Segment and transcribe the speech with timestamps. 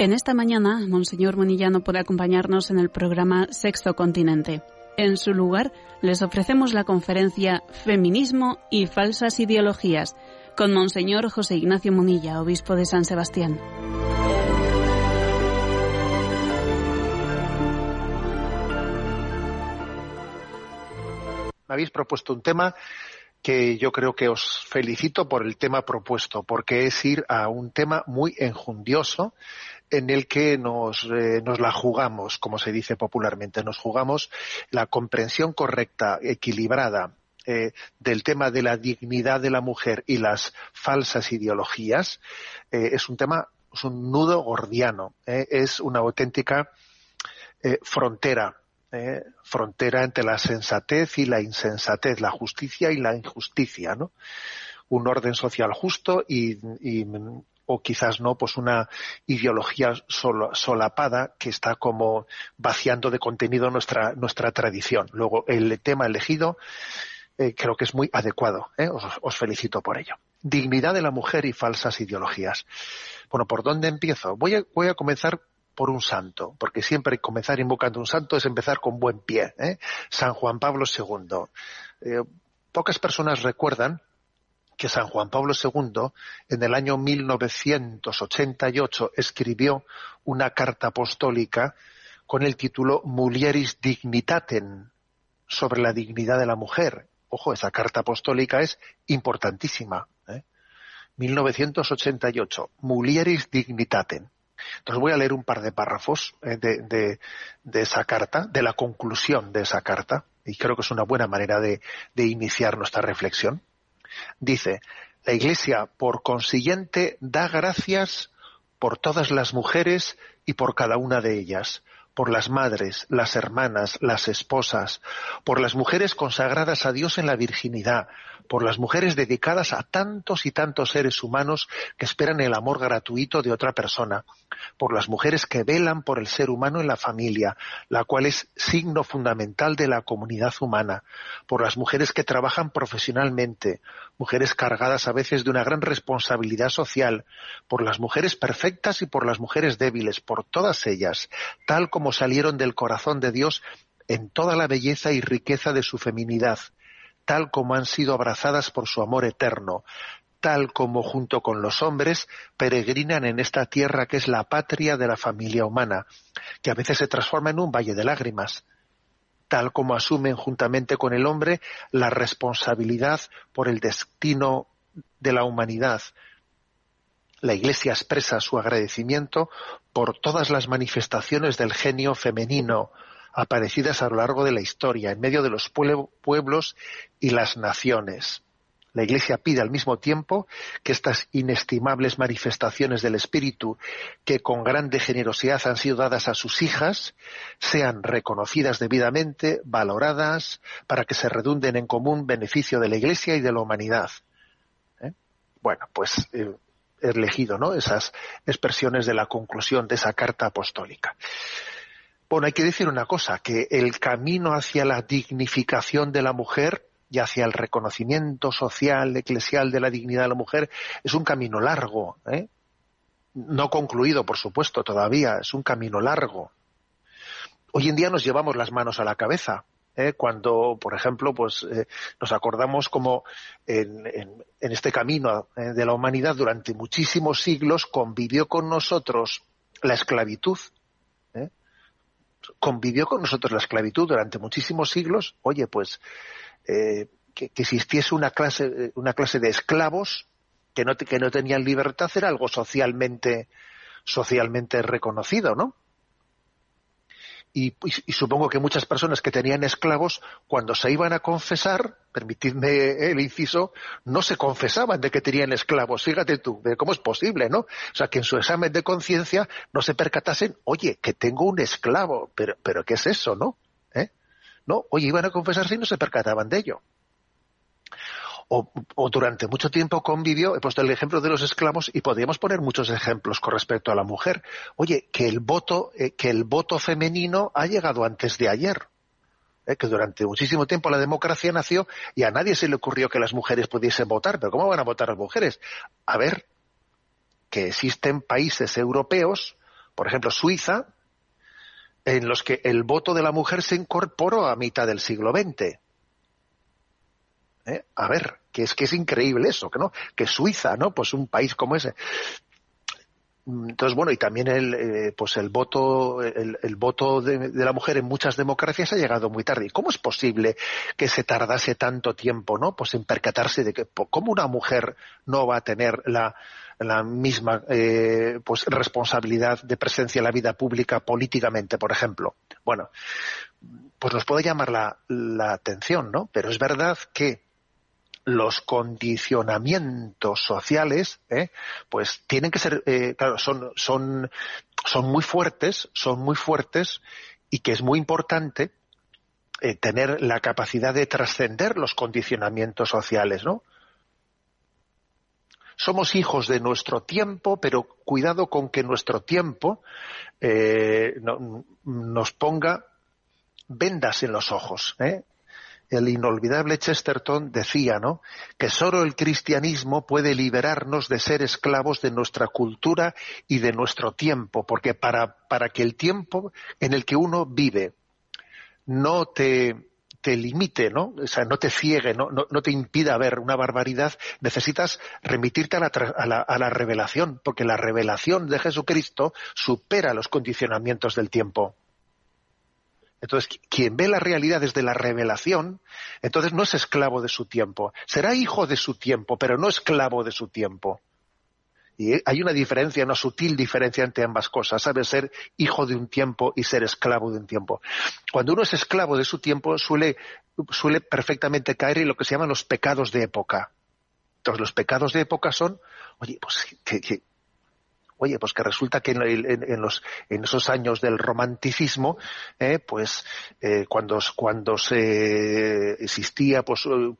[0.00, 4.62] En esta mañana, Monseñor Monillano puede acompañarnos en el programa Sexto Continente.
[4.96, 10.16] En su lugar, les ofrecemos la conferencia Feminismo y falsas ideologías
[10.56, 13.58] con Monseñor José Ignacio Munilla, obispo de San Sebastián.
[21.70, 22.74] Me habéis propuesto un tema
[23.42, 27.70] que yo creo que os felicito por el tema propuesto, porque es ir a un
[27.70, 29.34] tema muy enjundioso
[29.88, 34.32] en el que nos, eh, nos la jugamos, como se dice popularmente, nos jugamos
[34.72, 37.14] la comprensión correcta, equilibrada
[37.46, 42.20] eh, del tema de la dignidad de la mujer y las falsas ideologías,
[42.72, 46.72] eh, es un tema, es un nudo gordiano, es una auténtica
[47.82, 48.59] frontera,
[49.44, 54.12] frontera entre la sensatez y la insensatez, la justicia y la injusticia, ¿no?
[54.88, 57.06] Un orden social justo y, y
[57.72, 58.88] o quizás no, pues una
[59.26, 65.06] ideología solapada que está como vaciando de contenido nuestra, nuestra tradición.
[65.12, 66.58] Luego, el tema elegido
[67.38, 68.70] eh, creo que es muy adecuado.
[68.76, 68.88] ¿eh?
[69.22, 70.16] Os, felicito por ello.
[70.42, 72.66] Dignidad de la mujer y falsas ideologías.
[73.30, 74.36] Bueno, ¿por dónde empiezo?
[74.36, 75.40] Voy a, voy a comenzar
[75.74, 79.54] por un santo, porque siempre comenzar invocando un santo es empezar con buen pie.
[79.58, 79.78] ¿eh?
[80.08, 81.44] San Juan Pablo II.
[82.72, 84.00] pocas personas recuerdan
[84.76, 86.10] que San Juan Pablo II
[86.48, 89.84] en el año 1988 escribió
[90.24, 91.74] una carta apostólica
[92.26, 94.88] con el título Mulieris Dignitatem
[95.46, 97.08] sobre la dignidad de la mujer.
[97.28, 100.08] Ojo, esa carta apostólica es importantísima.
[101.16, 102.68] 1988, ¿eh?
[102.80, 104.28] Mulieris Dignitatem.
[104.78, 106.56] Entonces voy a leer un par de párrafos ¿eh?
[106.56, 107.18] de,
[107.72, 111.60] esa carta, de la conclusión de esa carta, y creo que es una buena manera
[111.60, 111.80] de
[112.16, 113.62] iniciar nuestra reflexión.
[114.38, 114.80] Dice,
[115.24, 118.30] la Iglesia, por consiguiente, da gracias
[118.78, 121.82] por todas las mujeres y por cada una de ellas,
[122.14, 125.00] por las madres, las hermanas, las esposas,
[125.44, 128.08] por las mujeres consagradas a Dios en la virginidad,
[128.48, 133.42] por las mujeres dedicadas a tantos y tantos seres humanos que esperan el amor gratuito
[133.42, 134.24] de otra persona,
[134.76, 137.56] por las mujeres que velan por el ser humano en la familia,
[137.88, 141.04] la cual es signo fundamental de la comunidad humana,
[141.46, 143.80] por las mujeres que trabajan profesionalmente,
[144.20, 147.24] mujeres cargadas a veces de una gran responsabilidad social,
[147.68, 151.30] por las mujeres perfectas y por las mujeres débiles, por todas ellas,
[151.66, 153.62] tal como salieron del corazón de Dios
[154.08, 156.58] en toda la belleza y riqueza de su feminidad,
[157.24, 159.84] tal como han sido abrazadas por su amor eterno,
[160.40, 162.28] tal como junto con los hombres
[162.58, 166.04] peregrinan en esta tierra que es la patria de la familia humana,
[166.60, 168.66] que a veces se transforma en un valle de lágrimas,
[169.50, 173.20] tal como asumen juntamente con el hombre la responsabilidad
[173.52, 174.68] por el destino
[175.18, 176.00] de la humanidad.
[177.40, 179.50] La Iglesia expresa su agradecimiento
[179.92, 182.92] por todas las manifestaciones del genio femenino,
[183.32, 186.76] aparecidas a lo largo de la historia, en medio de los pueblos
[187.18, 188.44] y las naciones.
[188.92, 190.46] La Iglesia pide al mismo tiempo
[190.82, 193.78] que estas inestimables manifestaciones del Espíritu,
[194.24, 197.14] que con grande generosidad han sido dadas a sus hijas,
[197.58, 203.40] sean reconocidas debidamente, valoradas, para que se redunden en común beneficio de la Iglesia y
[203.40, 204.10] de la humanidad.
[205.00, 205.12] ¿Eh?
[205.62, 206.52] Bueno, pues eh,
[207.00, 207.74] he elegido ¿no?
[207.74, 208.12] esas
[208.44, 211.14] expresiones de la conclusión de esa carta apostólica.
[212.28, 216.89] Bueno, hay que decir una cosa, que el camino hacia la dignificación de la mujer
[217.10, 220.70] y hacia el reconocimiento social, eclesial de la dignidad de la mujer
[221.02, 222.48] es un camino largo, ¿eh?
[223.34, 226.52] no concluido, por supuesto, todavía, es un camino largo.
[227.72, 229.64] Hoy en día nos llevamos las manos a la cabeza.
[229.96, 230.14] ¿eh?
[230.14, 231.86] Cuando, por ejemplo, pues eh,
[232.20, 233.24] nos acordamos como
[233.66, 239.42] en, en este camino de la humanidad durante muchísimos siglos convivió con nosotros
[239.82, 240.58] la esclavitud,
[242.58, 246.00] convivió con nosotros la esclavitud durante muchísimos siglos, oye, pues
[246.70, 250.26] eh, que, existiese una clase, una clase de esclavos
[250.74, 253.48] que no, que no tenían libertad era algo socialmente,
[254.04, 255.74] socialmente reconocido, ¿no?
[257.52, 257.74] Y,
[258.12, 263.72] supongo que muchas personas que tenían esclavos, cuando se iban a confesar, permitidme el inciso,
[264.04, 266.04] no se confesaban de que tenían esclavos.
[266.04, 267.60] Fíjate tú, ¿cómo es posible, no?
[267.60, 271.58] O sea, que en su examen de conciencia no se percatasen, oye, que tengo un
[271.58, 273.56] esclavo, pero, pero ¿qué es eso, no?
[274.70, 276.80] No, oye, iban a confesarse y no se percataban de ello
[278.52, 282.60] o, durante mucho tiempo convivió, he puesto el ejemplo de los esclavos y podríamos poner
[282.60, 284.42] muchos ejemplos con respecto a la mujer.
[284.74, 288.88] Oye, que el voto, eh, que el voto femenino ha llegado antes de ayer.
[289.66, 289.76] ¿eh?
[289.76, 291.86] que durante muchísimo tiempo la democracia nació
[292.16, 294.40] y a nadie se le ocurrió que las mujeres pudiesen votar.
[294.40, 295.60] Pero ¿cómo van a votar las mujeres?
[296.04, 296.46] A ver,
[297.50, 299.56] que existen países europeos,
[299.94, 300.88] por ejemplo Suiza,
[302.04, 305.78] en los que el voto de la mujer se incorporó a mitad del siglo XX.
[307.66, 307.84] ¿Eh?
[307.94, 310.92] A ver, que es que es increíble eso, que no, que Suiza, ¿no?
[310.92, 311.94] Pues un país como ese.
[313.46, 318.04] Entonces, bueno, y también el, eh, pues el voto, el, voto de, la mujer en
[318.04, 319.66] muchas democracias ha llegado muy tarde.
[319.66, 320.56] ¿Y cómo es posible
[320.96, 322.76] que se tardase tanto tiempo, no?
[322.76, 324.94] Pues en percatarse de que cómo una mujer
[325.26, 326.34] no va a tener la,
[326.80, 332.34] la misma eh, pues responsabilidad de presencia en la vida pública políticamente, por ejemplo.
[332.64, 332.90] Bueno,
[333.98, 336.28] pues nos puede llamar la, la atención, ¿no?
[336.32, 337.42] Pero es verdad que
[338.24, 341.50] los condicionamientos sociales, ¿eh?
[341.88, 344.30] pues tienen que ser, eh, claro, son, son,
[344.84, 347.00] son muy fuertes, son muy fuertes
[347.50, 348.72] y que es muy importante
[349.60, 353.62] eh, tener la capacidad de trascender los condicionamientos sociales, ¿no?
[355.80, 359.82] Somos hijos de nuestro tiempo, pero cuidado con que nuestro tiempo
[361.84, 362.84] nos ponga
[363.66, 364.94] vendas en los ojos.
[364.98, 365.22] ¿eh?
[365.88, 368.20] el inolvidable Chesterton decía, ¿no?
[368.58, 373.14] Que solo el cristianismo puede liberarnos de ser esclavos de nuestra cultura
[373.48, 377.94] y de nuestro tiempo, porque para, para que el tiempo en el que uno vive
[378.84, 379.89] no te,
[380.20, 381.14] te limite, ¿no?
[381.22, 382.28] O sea, no te ciegue, ¿no?
[382.30, 387.40] No, te impida ver una barbaridad, necesitas remitirte a la, a, la, a la revelación,
[387.42, 391.74] porque la revelación de Jesucristo supera los condicionamientos del tiempo.
[393.20, 395.80] Entonces, quien ve la realidad desde la revelación,
[396.22, 397.92] entonces no es esclavo de su tiempo.
[398.06, 401.00] Será hijo de su tiempo, pero no esclavo de su tiempo.
[402.00, 404.80] Y hay una diferencia, una sutil diferencia entre ambas cosas.
[404.80, 407.82] Sabe ser hijo de un tiempo y ser esclavo de un tiempo.
[408.32, 410.16] Cuando uno es esclavo de su tiempo, suele,
[410.70, 413.70] suele perfectamente caer en lo que se llaman los pecados de época.
[414.38, 415.78] Entonces, los pecados de época son,
[416.20, 417.20] oye, pues que,
[418.22, 422.18] Oye, pues que resulta que en, los, en esos años del romanticismo,
[422.58, 423.24] eh, pues
[423.62, 427.14] eh, cuando, cuando se existía pues, eh,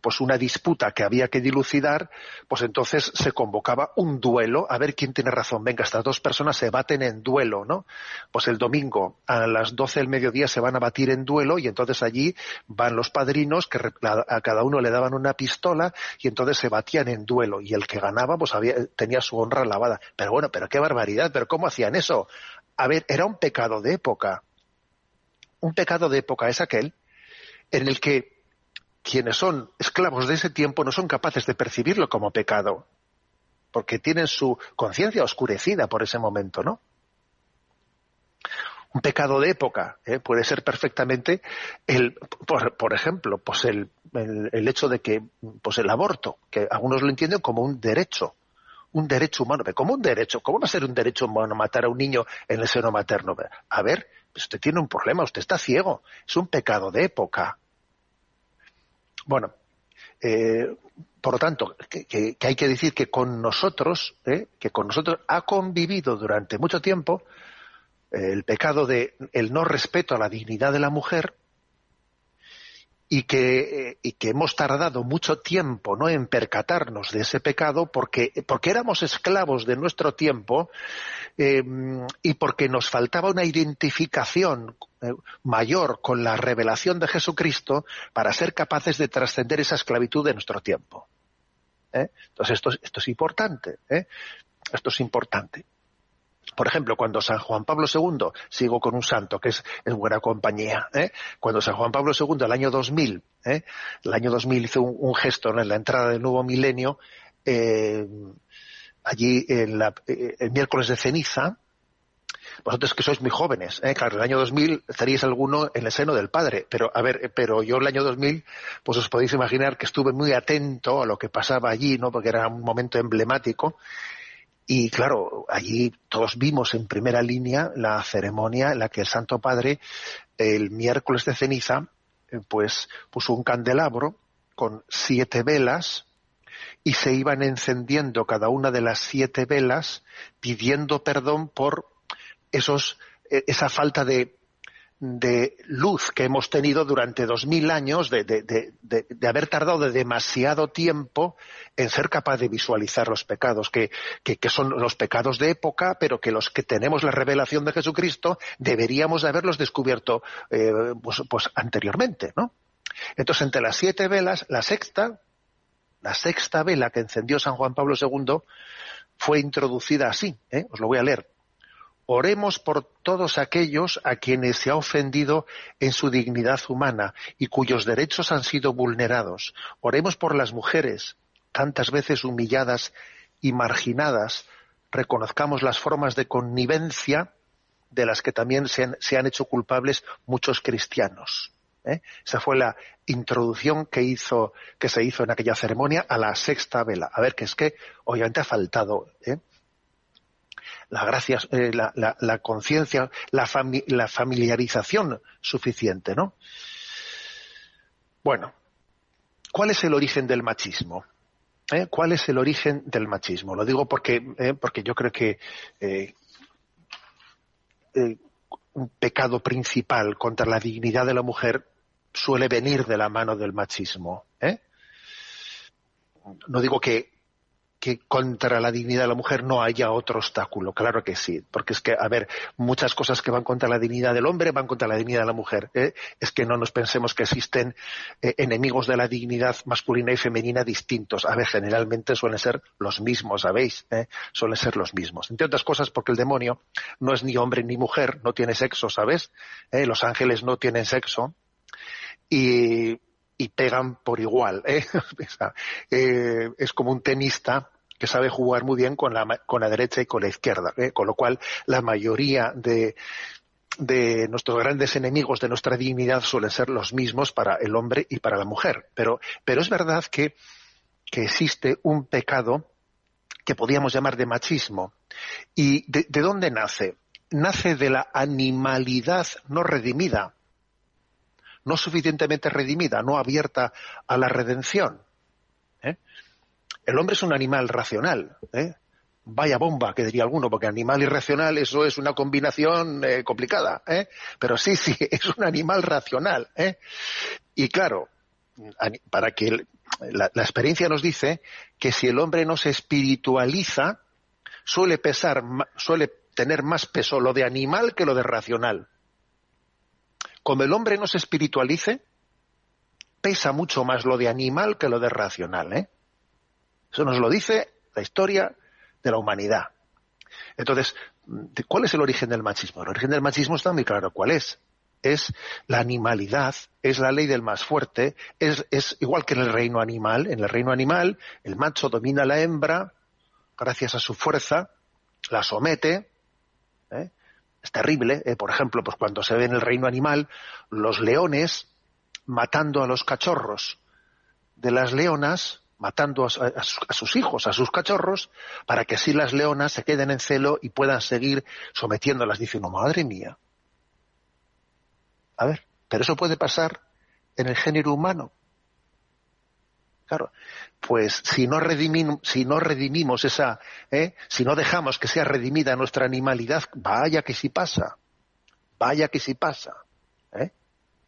[0.00, 2.08] pues una disputa que había que dilucidar,
[2.48, 5.64] pues entonces se convocaba un duelo, a ver quién tiene razón.
[5.64, 7.84] Venga, estas dos personas se baten en duelo, ¿no?
[8.30, 11.68] Pues el domingo a las 12 del mediodía se van a batir en duelo y
[11.68, 12.34] entonces allí
[12.66, 17.08] van los padrinos que a cada uno le daban una pistola y entonces se batían
[17.08, 20.68] en duelo y el que ganaba pues había, tenía su honra lavada pero bueno, pero
[20.68, 22.28] qué barbaridad, pero ¿cómo hacían eso?
[22.76, 24.44] A ver, era un pecado de época.
[25.58, 26.94] Un pecado de época es aquel
[27.72, 28.40] en el que
[29.02, 32.86] quienes son esclavos de ese tiempo no son capaces de percibirlo como pecado,
[33.72, 36.80] porque tienen su conciencia oscurecida por ese momento, ¿no?
[38.94, 40.20] Un pecado de época ¿eh?
[40.20, 41.42] puede ser perfectamente
[41.88, 42.14] el,
[42.46, 45.20] por, ejemplo, pues el, el, hecho de que,
[45.62, 48.36] pues el aborto, que algunos lo entienden como un derecho,
[48.92, 49.64] un derecho humano.
[49.74, 50.40] ¿Cómo un derecho?
[50.40, 53.36] ¿Cómo va a ser un derecho humano matar a un niño en el seno materno?
[53.68, 56.02] A ver, usted tiene un problema, usted está ciego.
[56.26, 57.58] Es un pecado de época.
[59.26, 59.52] Bueno,
[60.20, 60.76] eh,
[61.20, 65.42] por lo tanto, que, hay que decir que con nosotros, eh, que con nosotros ha
[65.42, 67.22] convivido durante mucho tiempo
[68.10, 71.34] eh, el pecado de el no respeto a la dignidad de la mujer
[73.12, 76.08] y que, eh, y que hemos tardado mucho tiempo ¿no?
[76.08, 80.70] en percatarnos de ese pecado porque, porque éramos esclavos de nuestro tiempo
[81.36, 81.62] eh,
[82.22, 85.10] y porque nos faltaba una identificación eh,
[85.42, 90.62] mayor con la revelación de Jesucristo para ser capaces de trascender esa esclavitud de nuestro
[90.62, 91.06] tiempo.
[91.92, 93.80] Entonces esto, esto es importante.
[94.72, 95.66] Esto es importante.
[96.56, 100.88] Por ejemplo, cuando San Juan Pablo II, sigo con un santo que es, buena compañía,
[100.92, 101.10] ¿eh?
[101.40, 103.62] cuando San Juan Pablo II, el año 2000, ¿eh?
[104.04, 106.98] el año 2000 hizo un, gesto en la entrada del nuevo milenio,
[107.44, 108.06] eh,
[109.04, 111.56] allí en la, el miércoles de ceniza,
[112.64, 113.94] vosotros que sois muy jóvenes, ¿eh?
[113.94, 117.62] claro, el año 2000 estaríais alguno en el seno del Padre, pero a ver, pero
[117.62, 118.44] yo el año 2000,
[118.82, 122.12] pues os podéis imaginar que estuve muy atento a lo que pasaba allí, ¿no?
[122.12, 123.78] Porque era un momento emblemático
[124.66, 129.40] y claro, allí todos vimos en primera línea la ceremonia en la que el Santo
[129.40, 129.80] Padre,
[130.38, 131.88] el miércoles de ceniza,
[132.30, 134.16] eh, pues puso un candelabro
[134.54, 136.06] con siete velas
[136.84, 140.04] y se iban encendiendo cada una de las siete velas
[140.40, 141.86] pidiendo perdón por
[142.52, 142.98] esos,
[143.30, 144.36] e, esa falta de,
[145.04, 150.68] de luz que hemos tenido durante dos mil años de, de, haber tardado de demasiado
[150.68, 151.36] tiempo
[151.76, 153.90] en ser capaz de visualizar los pecados, que,
[154.22, 158.38] que, son los pecados de época, pero que los que tenemos la revelación de Jesucristo
[158.58, 160.70] deberíamos de haberlos descubierto eh,
[161.02, 162.54] pues, pues, anteriormente, ¿no?
[163.16, 165.20] Entonces, entre las siete velas, la sexta,
[166.00, 168.36] la sexta vela que encendió San Juan Pablo II
[169.16, 170.64] fue introducida así, ¿eh?
[170.70, 171.31] os lo voy a leer.
[172.06, 175.46] Oremos por todos aquellos a quienes se ha ofendido
[175.78, 179.54] en su dignidad humana y cuyos derechos han sido vulnerados.
[179.80, 181.16] Oremos por las mujeres,
[181.52, 182.92] tantas veces humilladas
[183.40, 184.46] y marginadas.
[184.90, 187.32] Reconozcamos las formas de connivencia
[187.90, 188.84] de las que también se
[189.16, 191.52] han, hecho culpables muchos cristianos.
[191.84, 192.00] ¿eh?
[192.26, 192.74] Esa fue la
[193.06, 197.10] introducción que hizo, que se hizo en aquella ceremonia a la sexta vela.
[197.12, 199.36] A ver, que es que obviamente ha faltado ¿eh?
[200.92, 206.34] La gracia, eh, la, conciencia, la, familiarización suficiente, ¿no?
[208.22, 208.52] Bueno,
[209.50, 211.06] ¿cuál es el origen del machismo?
[211.72, 211.86] ¿Eh?
[211.86, 213.54] ¿Cuál es el origen del machismo?
[213.54, 214.52] Lo digo porque, ¿eh?
[214.52, 215.38] porque yo creo que
[218.74, 221.66] un pecado principal contra la dignidad de la mujer
[222.12, 224.26] suele venir de la mano del machismo.
[226.48, 227.11] No digo que
[227.82, 230.72] que contra la dignidad de la mujer no haya otro obstáculo.
[230.72, 234.14] Claro que sí, porque es que, a ver, muchas cosas que van contra la dignidad
[234.14, 235.68] del hombre van contra la dignidad de la mujer.
[235.74, 235.92] ¿eh?
[236.20, 237.74] Es que no nos pensemos que existen
[238.22, 241.24] eh, enemigos de la dignidad masculina y femenina distintos.
[241.24, 243.84] A ver, generalmente suelen ser los mismos, ¿sabéis?
[243.90, 244.06] ¿Eh?
[244.30, 245.32] Suelen ser los mismos.
[245.32, 246.62] Entre otras cosas porque el demonio
[247.00, 249.32] no es ni hombre ni mujer, no tiene sexo, ¿sabes?
[249.72, 251.34] Los ángeles no tienen sexo.
[252.30, 253.00] Y
[253.36, 254.62] y pegan por igual.
[254.66, 254.84] ¿eh?
[255.90, 256.50] ¿eh?
[256.58, 260.06] es como un tenista que sabe jugar muy bien con la, con la derecha y
[260.06, 260.90] con la izquierda, ¿eh?
[260.90, 262.96] con lo cual la mayoría de,
[263.78, 268.18] de nuestros grandes enemigos de nuestra dignidad suelen ser los mismos para el hombre y
[268.18, 268.90] para la mujer.
[268.94, 270.34] Pero, pero es verdad que,
[271.04, 272.72] que existe un pecado
[273.44, 274.94] que podríamos llamar de machismo.
[275.54, 276.96] ¿Y de, de dónde nace?
[277.30, 280.34] Nace de la animalidad no redimida
[281.64, 283.72] no suficientemente redimida, no abierta
[284.06, 285.02] a la redención.
[285.82, 285.96] ¿eh?
[286.84, 288.36] El hombre es un animal racional.
[288.52, 288.74] ¿eh?
[289.24, 293.82] Vaya bomba, que diría alguno, porque animal y racional eso es una combinación eh, complicada.
[294.38, 296.48] Pero sí, sí, es un animal racional.
[297.54, 298.08] Y claro,
[299.10, 299.66] para que
[300.00, 301.40] la, la, experiencia nos dice
[301.78, 304.00] que si el hombre no se espiritualiza,
[304.64, 305.44] suele pesar,
[305.76, 308.88] suele tener más peso lo de animal que lo de racional.
[310.42, 312.04] Como el hombre no se espiritualice,
[313.20, 315.72] pesa mucho más lo de animal que lo de racional.
[315.72, 315.88] ¿eh?
[316.92, 318.54] Eso nos lo dice la historia
[319.02, 319.68] de la humanidad.
[320.56, 320.94] Entonces,
[321.68, 322.82] ¿cuál es el origen del machismo?
[322.82, 324.58] El origen del machismo está muy claro cuál es.
[325.02, 325.32] Es
[325.66, 329.80] la animalidad, es la ley del más fuerte, es, es igual que en el reino
[329.80, 330.28] animal.
[330.28, 332.92] En el reino animal, el macho domina a la hembra,
[333.58, 334.70] gracias a su fuerza,
[335.30, 336.08] la somete,
[336.90, 337.10] ¿eh?
[337.62, 338.22] Es terrible.
[338.24, 338.36] ¿eh?
[338.36, 340.28] por ejemplo, pues cuando se ve en el reino animal
[340.70, 341.68] los leones
[342.26, 343.78] matando a los cachorros
[344.56, 346.30] de las leonas, matando a,
[346.92, 348.30] sus hijos, a sus cachorros,
[348.66, 352.38] para que así las leonas se queden en celo y puedan seguir sometiéndolas.
[352.38, 353.38] Diciendo, madre mía.
[355.36, 356.80] A ver, pero eso puede pasar
[357.36, 358.32] en el género humano.
[360.12, 360.30] Claro,
[360.78, 363.58] pues si no redimimos, si no redimimos esa,
[363.90, 364.14] ¿eh?
[364.28, 367.96] si no dejamos que sea redimida nuestra animalidad, vaya que sí pasa,
[368.78, 369.72] vaya que sí pasa.
[370.38, 370.50] ¿eh?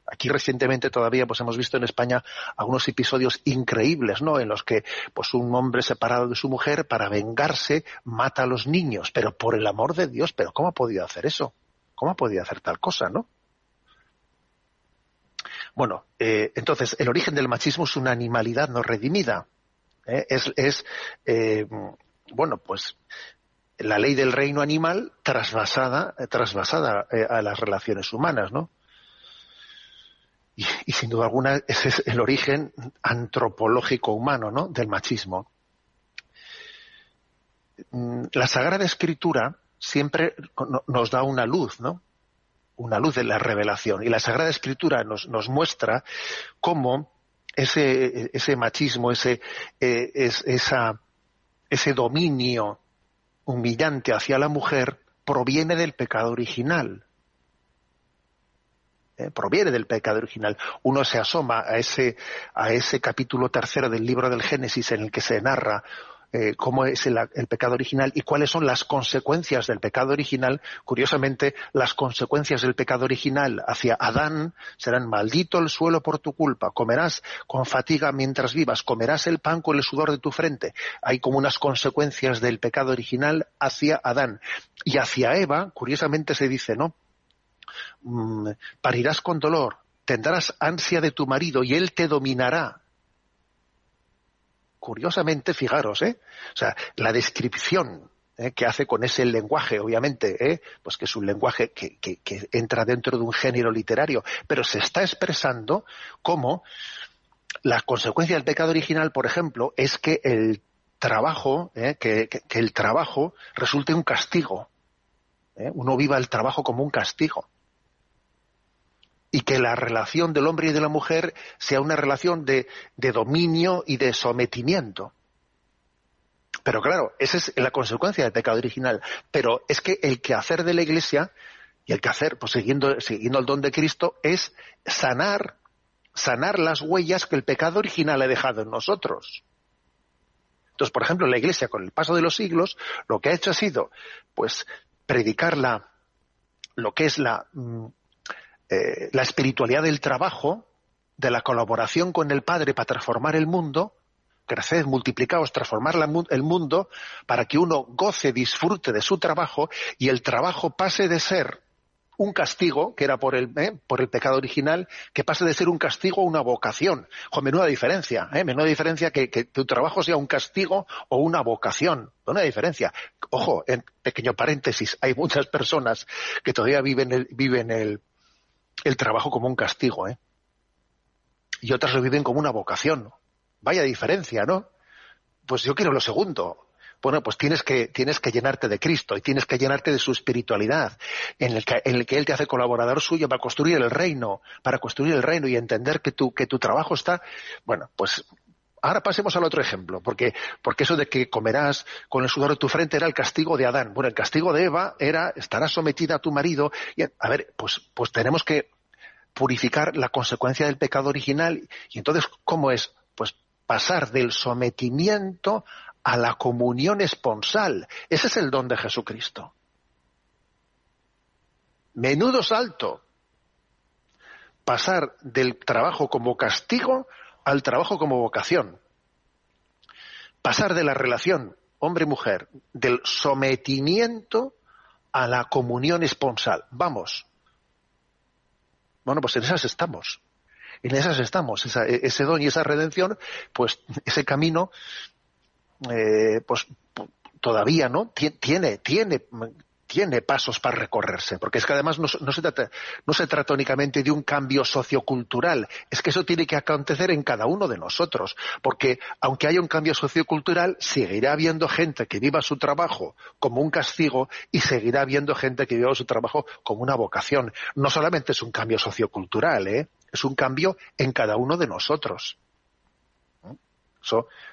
[0.06, 2.25] Aquí recientemente todavía pues hemos visto en España
[2.56, 4.40] algunos episodios increíbles, ¿no?
[4.40, 8.66] En los que pues un hombre separado de su mujer para vengarse mata a los
[8.66, 11.52] niños, pero por el amor de Dios, pero ¿cómo ha podido hacer eso?
[11.94, 13.26] ¿Cómo ha podido hacer tal cosa, no?
[15.75, 19.47] Bueno, eh, entonces, el origen del machismo es una animalidad no redimida.
[20.07, 20.26] ¿eh?
[20.28, 20.85] Es,
[21.26, 21.66] eh,
[22.33, 22.97] bueno, pues
[23.78, 28.71] la ley del reino animal trasvasada, trasvasada a las relaciones humanas, ¿no?
[30.57, 34.69] Y, y, sin duda alguna ese es el origen antropológico humano, ¿no?
[34.69, 35.50] Del machismo.
[37.90, 40.35] Mm, la Sagrada Escritura siempre
[40.87, 42.02] nos da una luz, ¿no?
[42.76, 44.02] Una luz de la revelación.
[44.02, 46.04] Y la Sagrada Escritura nos, nos muestra
[46.61, 47.12] cómo
[47.54, 49.40] ese, ese machismo, ese,
[49.81, 51.00] eh, esa,
[51.71, 52.81] ese dominio
[53.45, 57.04] humillante hacia la mujer proviene del pecado original.
[59.16, 60.57] Eh, proviene del pecado original.
[60.83, 62.16] Uno se asoma a ese,
[62.52, 65.85] a ese capítulo tercero del libro del Génesis en el que se narra
[66.37, 71.55] eh, cómo es el, pecado original y cuáles son las consecuencias del pecado original, curiosamente,
[71.73, 77.23] las consecuencias del pecado original hacia Adán serán maldito el suelo por tu culpa, comerás
[77.47, 80.75] con fatiga mientras vivas, comerás el pan con el sudor de tu frente.
[81.03, 84.41] Hay como unas consecuencias del pecado original hacia Adán.
[84.85, 86.97] Y hacia Eva, curiosamente se dice, ¿no?
[88.03, 88.49] Mm,
[88.81, 92.81] parirás con dolor, tendrás ansia de tu marido y él te dominará
[94.85, 96.19] curiosamente, fijaros, ¿eh?
[96.53, 98.53] O sea, la descripción ¿eh?
[98.53, 100.61] que hace con ese lenguaje, obviamente, ¿eh?
[100.83, 101.99] pues que es un lenguaje que,
[102.53, 105.87] entra dentro de un género literario, pero se está expresando
[106.21, 106.64] como
[107.62, 110.61] la consecuencia del pecado original, por ejemplo, es que el
[110.99, 111.97] trabajo, ¿eh?
[111.99, 114.69] que, el trabajo resulte un castigo.
[115.57, 117.49] Uno viva el trabajo como un castigo
[119.35, 123.83] y que la relación del hombre y de la mujer sea una relación de, dominio
[123.85, 125.12] y de sometimiento.
[126.62, 129.03] Pero claro, esa es la consecuencia del pecado original.
[129.33, 131.33] Pero es que el quehacer de la Iglesia
[131.85, 134.55] y el quehacer, pues siguiendo, siguiendo el don de Cristo, es
[134.87, 135.57] sanar,
[136.14, 139.43] sanar las huellas que el pecado original ha dejado en nosotros.
[140.71, 142.76] Entonces, por ejemplo, la Iglesia, con el paso de los siglos,
[143.09, 143.91] lo que ha hecho ha sido,
[144.33, 144.64] pues,
[145.07, 145.88] predicar la,
[146.76, 147.87] lo que es la, mm,
[148.68, 150.66] eh, la espiritualidad del trabajo,
[151.16, 153.94] de la colaboración con el Padre para transformar el mundo,
[154.47, 155.94] crecer, multiplicaos, transformar
[156.30, 156.88] el mundo,
[157.26, 161.64] para que uno goce, disfrute de su trabajo y el trabajo pase de ser
[162.16, 165.68] un castigo, que era por el, eh, por el pecado original, que pase de ser
[165.68, 167.09] un castigo a una vocación.
[167.30, 168.44] Con menuda diferencia, ¿eh?
[168.44, 172.11] menuda diferencia que, tu trabajo sea un castigo o una vocación.
[172.26, 172.92] Una diferencia.
[173.30, 176.06] Ojo, en pequeño paréntesis, hay muchas personas
[176.42, 178.00] que todavía viven el, viven el,
[178.83, 180.19] el trabajo como un castigo, ¿eh?
[181.61, 183.11] Y otras lo viven como una vocación.
[183.61, 184.69] Vaya diferencia, ¿no?
[185.47, 186.69] Pues yo quiero lo segundo.
[187.00, 190.12] Bueno, pues tienes que, tienes que llenarte de Cristo y tienes que llenarte de su
[190.12, 190.97] espiritualidad,
[191.38, 194.40] en el, que, en el que Él te hace colaborador suyo para construir el reino,
[194.62, 197.21] para construir el reino y entender que tu, que tu trabajo está,
[197.66, 198.25] bueno, pues
[198.85, 202.57] Ahora pasemos al otro ejemplo, porque, porque eso de que comerás con el sudor de
[202.57, 203.95] tu frente era el castigo de Adán.
[203.95, 206.71] Bueno, el castigo de Eva era estarás sometida a tu marido.
[206.95, 208.69] Y, a ver, pues, pues tenemos que
[209.33, 211.67] purificar la consecuencia del pecado original.
[211.88, 212.93] Y entonces, ¿cómo es?
[213.14, 215.64] Pues pasar del sometimiento
[216.03, 217.88] a la comunión esponsal.
[218.11, 219.55] Ese es el don de Jesucristo.
[221.94, 223.01] Menudo salto.
[224.62, 227.09] Pasar del trabajo como castigo
[227.44, 228.80] al trabajo como vocación.
[230.42, 234.54] Pasar de la relación hombre-mujer, del sometimiento
[235.12, 236.64] a la comunión esponsal.
[236.70, 237.26] Vamos.
[239.04, 240.20] Bueno, pues en esas estamos.
[240.83, 241.64] En esas estamos.
[241.66, 243.18] ese don y esa redención,
[243.52, 244.70] pues ese camino,
[245.90, 246.66] eh, pues
[247.40, 249.26] todavía no tiene, tiene
[249.94, 252.68] tiene pasos para recorrerse, porque es que además no, se trata,
[253.07, 257.22] no se trata únicamente de un cambio sociocultural, es que eso tiene que acontecer en
[257.22, 262.42] cada uno de nosotros, porque aunque haya un cambio sociocultural, seguirá habiendo gente que viva
[262.42, 266.96] su trabajo como un castigo y seguirá habiendo gente que viva su trabajo como una
[266.96, 267.52] vocación.
[267.76, 269.87] No solamente es un cambio sociocultural, ¿eh?
[270.12, 272.37] es un cambio en cada uno de nosotros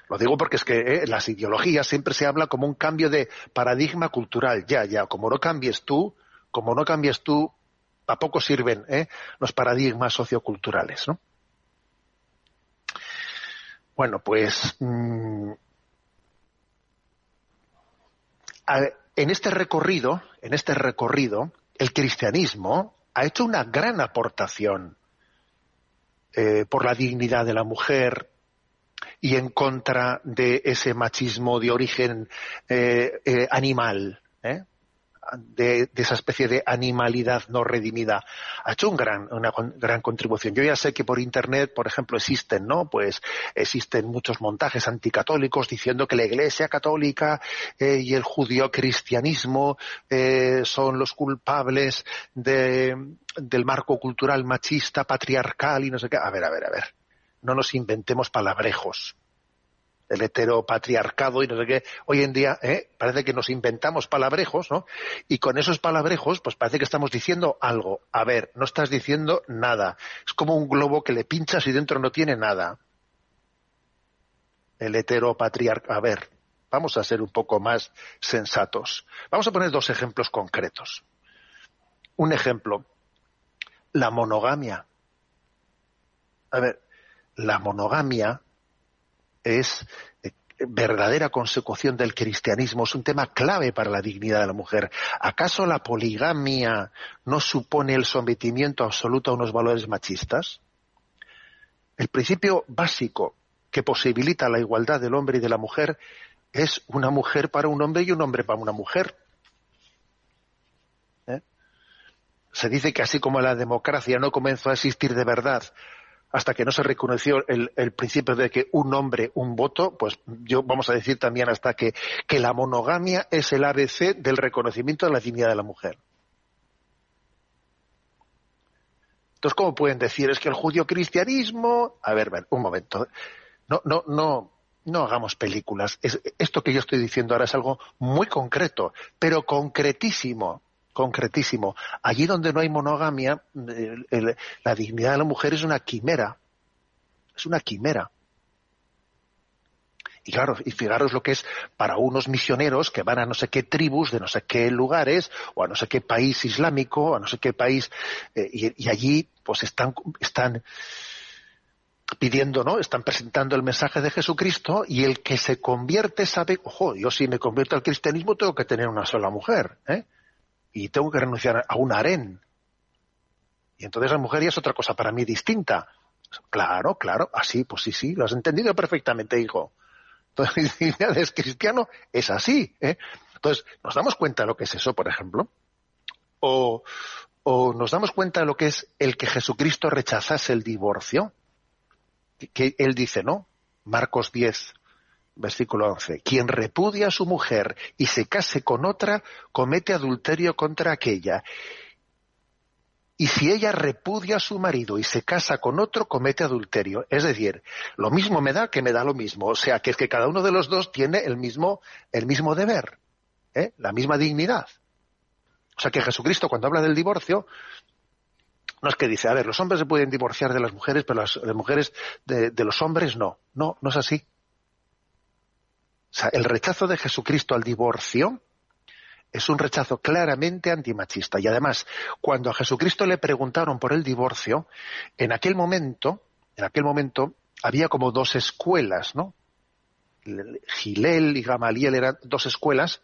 [0.08, 3.28] lo digo porque es que eh, las ideologías siempre se habla como un cambio de
[3.52, 4.64] paradigma cultural.
[4.66, 6.14] Ya, ya, como no cambies tú,
[6.50, 7.52] como no cambies tú,
[8.06, 11.18] a poco sirven eh, los paradigmas socioculturales, ¿no?
[13.94, 15.52] Bueno, pues mm,
[19.16, 24.96] en este recorrido, en este recorrido, el cristianismo ha hecho una gran aportación
[26.32, 28.31] eh, por la dignidad de la mujer,
[29.22, 32.28] y en contra de ese machismo de origen
[32.68, 34.64] eh, eh, animal, ¿eh?
[35.38, 38.24] de, esa especie de animalidad no redimida,
[38.64, 40.56] ha hecho un gran, una gran contribución.
[40.56, 42.90] Yo ya sé que por Internet, por ejemplo, existen, ¿no?
[42.90, 43.22] Pues
[43.54, 47.40] existen muchos montajes anticatólicos diciendo que la Iglesia católica
[47.78, 49.78] y el judío-cristianismo
[50.64, 52.04] son los culpables
[52.34, 52.96] de,
[53.36, 56.16] del marco cultural machista, patriarcal y no sé qué.
[56.16, 57.01] A ver, a ver, a ver
[57.42, 59.16] no nos inventemos palabrejos.
[60.08, 61.84] El heteropatriarcado y no sé qué.
[62.06, 62.90] Hoy en día ¿eh?
[62.98, 64.84] parece que nos inventamos palabrejos, ¿no?
[65.26, 68.00] Y con esos palabrejos, pues parece que estamos diciendo algo.
[68.12, 69.96] A ver, no estás diciendo nada.
[70.26, 72.78] Es como un globo que le pinchas y dentro no tiene nada.
[74.78, 75.94] El heteropatriarcado.
[75.94, 76.28] A ver,
[76.70, 79.06] vamos a ser un poco más sensatos.
[79.30, 81.04] Vamos a poner dos ejemplos concretos.
[82.16, 82.84] Un ejemplo,
[83.92, 84.86] la monogamia.
[86.50, 86.81] A ver,
[87.36, 88.40] la monogamia
[89.44, 89.86] es,
[90.66, 94.90] verdadera consecución del cristianismo, es un tema clave para la dignidad de la mujer.
[95.20, 96.92] ¿Acaso la poligamia
[97.24, 100.60] no supone el sometimiento absoluto a unos valores machistas?
[101.96, 103.34] El principio básico
[103.70, 105.98] que posibilita la igualdad del hombre y de la mujer
[106.52, 109.16] es una mujer para un hombre y un hombre para una mujer.
[111.26, 111.40] ¿Eh?
[112.52, 115.64] Se dice que así como la democracia no comenzó a existir de verdad
[116.32, 120.62] hasta que no se reconoció el, principio de que un hombre, un voto, pues yo
[120.62, 121.94] vamos a decir también hasta que,
[122.26, 125.98] que la monogamia es el ABC del reconocimiento de la dignidad de la mujer.
[129.34, 130.30] Entonces, ¿cómo pueden decir?
[130.30, 131.96] Es que el judío cristianismo.
[132.02, 133.08] A ver, un momento.
[133.68, 134.52] No, no, no,
[134.84, 135.98] no hagamos películas.
[136.00, 141.74] esto que yo estoy diciendo ahora es algo muy concreto, pero concretísimo concretísimo.
[142.02, 146.38] Allí donde no hay monogamia, la dignidad de la mujer es una quimera.
[147.36, 148.10] Es una quimera.
[150.24, 151.44] Y claro, y fijaros lo que es
[151.76, 155.30] para unos misioneros que van a no sé qué tribus de no sé qué lugares
[155.54, 157.90] o a no sé qué país islámico o a no sé qué país
[158.36, 160.62] eh, y, allí pues están están
[162.20, 162.78] pidiendo, ¿no?
[162.78, 167.26] Están presentando el mensaje de Jesucristo y el que se convierte sabe, ojo, yo si
[167.26, 170.04] me convierto al cristianismo tengo que tener una sola mujer, ¿eh?
[170.72, 172.40] Y tengo que renunciar a un harén.
[173.76, 175.88] Y entonces la mujer ya es otra cosa para mí distinta.
[176.50, 179.72] Claro, claro, así, pues sí, sí, lo has entendido perfectamente, hijo.
[180.30, 180.74] Entonces,
[181.16, 182.74] es cristiano, es así.
[182.80, 182.96] ¿eh?
[183.34, 185.48] Entonces, ¿nos damos cuenta de lo que es eso, por ejemplo?
[186.40, 186.82] O,
[187.42, 191.32] o nos damos cuenta de lo que es el que Jesucristo rechazase el divorcio.
[192.52, 193.46] Que él dice, ¿no?
[193.84, 194.74] Marcos 10,
[195.34, 200.92] versículo 11, quien repudia a su mujer y se case con otra, comete adulterio contra
[200.92, 201.42] aquella.
[203.16, 207.06] Y si ella repudia a su marido y se casa con otro, comete adulterio.
[207.08, 207.62] Es decir,
[207.96, 209.46] lo mismo me da que me da lo mismo.
[209.46, 212.54] O sea, que es que cada uno de los dos tiene el mismo, el mismo
[212.54, 212.98] deber,
[213.54, 213.74] ¿eh?
[213.76, 214.66] la misma dignidad.
[215.76, 217.46] O sea, que Jesucristo cuando habla del divorcio,
[218.80, 221.20] no es que dice, a ver, los hombres se pueden divorciar de las mujeres, pero
[221.20, 221.92] las, mujeres
[222.26, 223.38] de los hombres no.
[223.54, 224.26] No, no es así.
[226.12, 228.42] O sea, el rechazo de Jesucristo al divorcio
[229.32, 231.40] es un rechazo claramente antimachista.
[231.40, 231.86] Y además,
[232.20, 234.66] cuando a Jesucristo le preguntaron por el divorcio,
[235.16, 236.22] en aquel momento,
[236.54, 239.32] en aquel momento, había como dos escuelas, ¿no?
[240.68, 243.00] Gilel y Gamaliel eran dos escuelas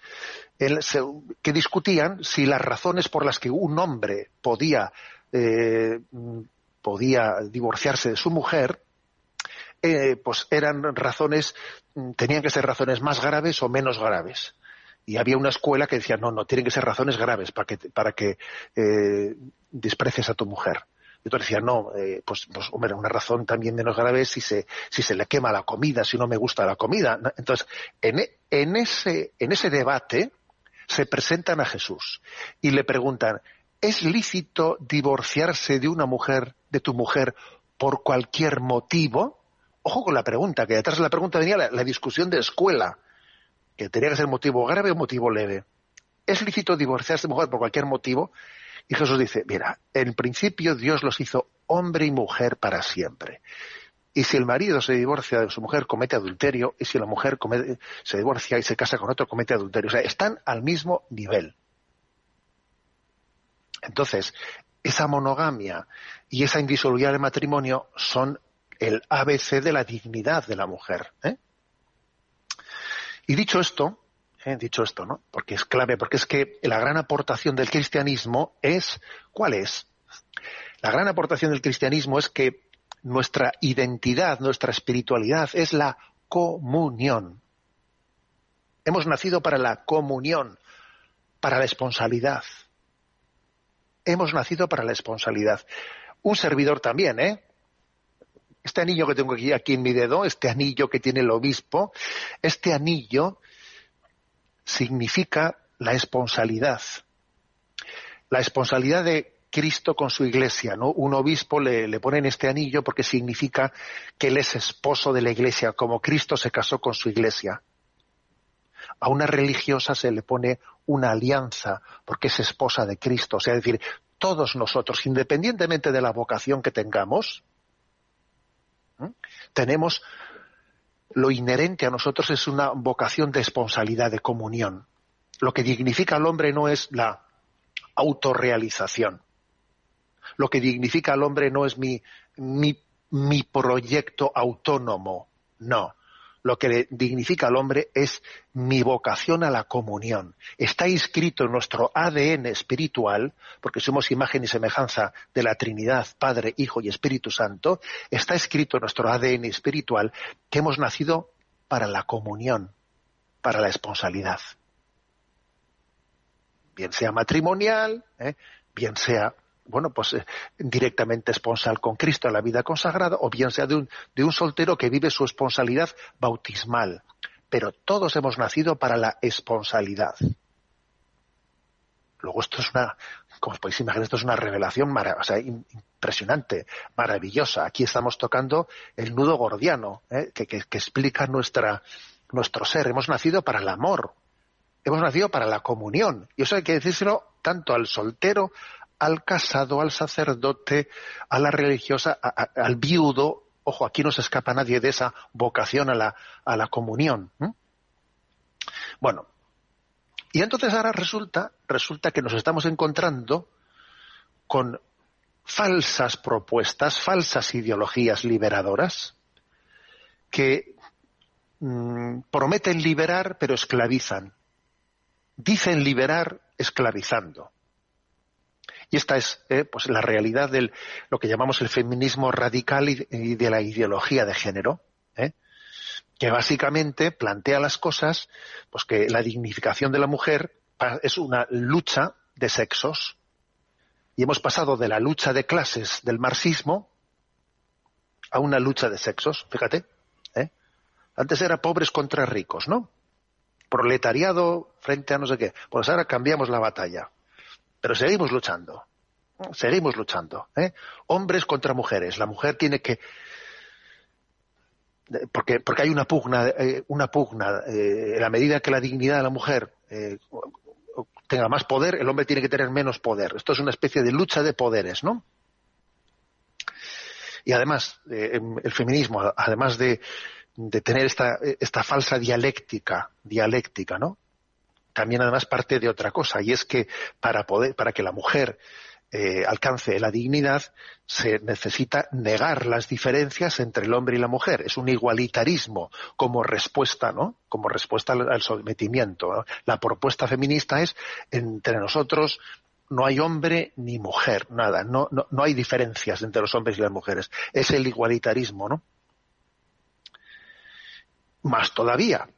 [0.59, 4.93] que discutían si las razones por las que un hombre podía,
[5.33, 5.99] eh,
[6.83, 8.83] podía divorciarse de su mujer
[9.83, 11.55] eh, pues eran razones,
[11.95, 14.55] mm, tenían que ser razones más graves o menos graves.
[15.07, 17.79] Y había una escuela que decía, no, no, tienen que ser razones graves para que,
[17.91, 18.39] para que
[18.77, 19.35] eh,
[19.71, 20.85] desprecies a tu mujer.
[21.25, 24.41] Y otro decía, no, eh, pues, pues, hombre, una razón también menos grave es si
[24.41, 27.19] se, si se le quema la comida, si no me gusta la comida.
[27.37, 27.67] Entonces,
[28.03, 30.33] en, en, ese, en ese debate
[30.87, 32.21] se presentan a Jesús
[32.61, 33.41] y le preguntan,
[33.81, 37.35] ¿es lícito divorciarse de una mujer, de tu mujer,
[37.77, 39.38] por cualquier motivo?
[39.83, 42.99] Ojo con la pregunta, que detrás de la pregunta venía la, discusión de escuela,
[43.77, 45.65] que tenía que ser motivo grave o motivo leve.
[46.27, 48.33] ¿Es lícito divorciarse de mujer por cualquier motivo?
[48.87, 53.41] Y Jesús dice, mira, en principio Dios los hizo hombre y mujer para siempre.
[54.15, 57.39] Y si el marido se divorcia de su mujer, comete adulterio, y si la mujer
[58.03, 59.89] se divorcia y se casa con otro, comete adulterio.
[59.89, 61.55] O sea, están al mismo nivel.
[63.83, 64.35] Entonces,
[64.83, 65.87] esa monogamia
[66.29, 68.41] y esa indisolubilidad matrimonio son
[68.79, 71.13] el ABC de la dignidad de la mujer.
[71.23, 71.37] ¿eh?
[73.27, 74.05] Y dicho esto,
[74.45, 74.57] ¿eh?
[74.57, 75.23] dicho esto, ¿no?
[75.31, 79.01] Porque es clave, porque es que la gran aportación del cristianismo es,
[79.33, 79.87] ¿cuál es?
[80.81, 82.69] La gran aportación del cristianismo es que
[83.03, 87.41] nuestra identidad, nuestra espiritualidad es la comunión.
[88.85, 90.59] Hemos nacido para la comunión,
[91.41, 92.45] para la responsabilidad.
[94.05, 95.67] Hemos nacido para la responsabilidad.
[96.23, 97.45] Un servidor también, ¿eh?
[98.69, 101.91] Este anillo que tengo aquí, en mi dedo, este anillo que tiene el obispo,
[102.43, 103.39] este anillo
[104.63, 106.83] significa la esponsalidad.
[108.29, 110.75] La esponsalidad de Cristo con su iglesia.
[110.79, 113.73] Un obispo le, le pone en este anillo porque significa
[114.19, 117.63] que él es esposo de la iglesia, como Cristo se casó con su iglesia.
[119.01, 123.39] A una religiosa se le pone una alianza porque es esposa de Cristo.
[123.39, 123.81] O sea, es decir,
[124.19, 127.43] todos nosotros, independientemente de la vocación que tengamos,
[129.53, 130.03] tenemos
[131.11, 134.87] lo inherente a nosotros es una vocación de esponsalidad, de comunión.
[135.41, 137.23] Lo que dignifica al hombre no es la
[137.95, 139.23] autorrealización.
[140.37, 142.03] Lo que dignifica al hombre no es mi,
[142.37, 142.79] mi,
[143.11, 145.29] mi proyecto autónomo,
[145.61, 145.95] no.
[146.43, 148.23] Lo que dignifica al hombre es
[148.53, 150.35] mi vocación a la comunión.
[150.57, 156.55] Está inscrito en nuestro ADN espiritual, porque somos imagen y semejanza de la Trinidad, Padre,
[156.57, 160.13] Hijo y Espíritu Santo, está escrito en nuestro ADN espiritual
[160.51, 161.31] que hemos nacido
[161.69, 162.73] para la comunión,
[163.43, 164.41] para la esponsalidad.
[166.75, 168.35] Bien sea matrimonial, ¿eh?
[168.75, 169.35] bien sea
[169.69, 170.25] bueno, pues eh,
[170.59, 174.33] directamente esponsal con Cristo en la vida consagrada, o bien sea de un, de un
[174.33, 177.03] soltero que vive su esponsalidad bautismal.
[177.49, 180.15] Pero todos hemos nacido para la esponsalidad.
[182.21, 182.97] Luego esto es una,
[183.39, 184.93] como os podéis imaginar, esto es una revelación
[185.39, 187.65] impresionante, maravillosa.
[187.65, 190.33] Aquí estamos tocando el nudo gordiano, ¿eh?
[190.35, 191.83] que, que, explica nuestra,
[192.33, 192.89] nuestro ser.
[192.89, 194.15] Hemos nacido para el amor,
[194.85, 196.29] hemos nacido para la comunión.
[196.37, 198.51] Y eso hay que decírselo tanto al soltero
[198.99, 200.89] al casado, al sacerdote,
[201.29, 203.45] a la religiosa, al viudo.
[203.65, 207.31] Ojo, aquí no se escapa nadie de esa vocación a la, a la comunión.
[209.01, 209.27] Bueno,
[210.33, 213.49] y entonces ahora resulta, resulta que nos estamos encontrando
[214.47, 214.81] con
[215.45, 219.17] falsas propuestas, falsas ideologías liberadoras
[220.31, 220.75] que
[221.61, 224.35] mm, prometen liberar pero esclavizan.
[225.37, 227.53] Dicen liberar esclavizando.
[228.91, 230.73] Y esta es eh, pues la realidad de
[231.11, 234.81] lo que llamamos el feminismo radical y, de la ideología de género,
[235.17, 235.33] ¿eh?
[236.19, 238.29] que básicamente plantea las cosas,
[238.71, 240.55] pues que la dignificación de la mujer
[241.03, 243.17] es una lucha de sexos.
[244.17, 246.91] Y hemos pasado de la lucha de clases del marxismo
[248.31, 249.85] a una lucha de sexos, fíjate.
[250.35, 250.51] ¿eh?
[251.15, 252.91] Antes era pobres contra ricos, ¿no?
[253.69, 255.53] Proletariado frente a no sé qué.
[255.71, 257.11] Pues ahora cambiamos la batalla.
[257.81, 258.85] Pero seguimos luchando.
[259.53, 260.49] Seguimos luchando.
[260.57, 260.73] ¿eh?
[261.07, 262.19] Hombres contra mujeres.
[262.19, 262.99] La mujer tiene que.
[265.33, 267.61] Porque, porque hay una pugna, eh, una pugna.
[267.67, 269.73] Eh, en la medida que la dignidad de la mujer
[271.29, 273.35] tenga más poder, el hombre tiene que tener menos poder.
[273.37, 275.25] Esto es una especie de lucha de poderes, ¿no?
[277.45, 280.01] Y además, el feminismo, además de,
[280.57, 284.19] de tener esta, esta falsa dialéctica, dialéctica, ¿no?
[284.99, 286.89] También además parte de otra cosa, y es que
[287.21, 288.59] para poder, para que la mujer
[289.13, 290.61] eh, alcance la dignidad,
[291.07, 294.63] se necesita negar las diferencias entre el hombre y la mujer.
[294.63, 297.37] Es un igualitarismo como respuesta, ¿no?
[297.49, 299.45] Como respuesta al, sometimiento.
[299.67, 300.97] La propuesta feminista es
[301.31, 302.41] entre nosotros
[302.91, 304.83] no hay hombre ni mujer, nada.
[304.83, 307.31] No, no, no hay diferencias entre los hombres y las mujeres.
[307.53, 308.83] Es el igualitarismo, ¿no?
[311.43, 312.29] Más todavía,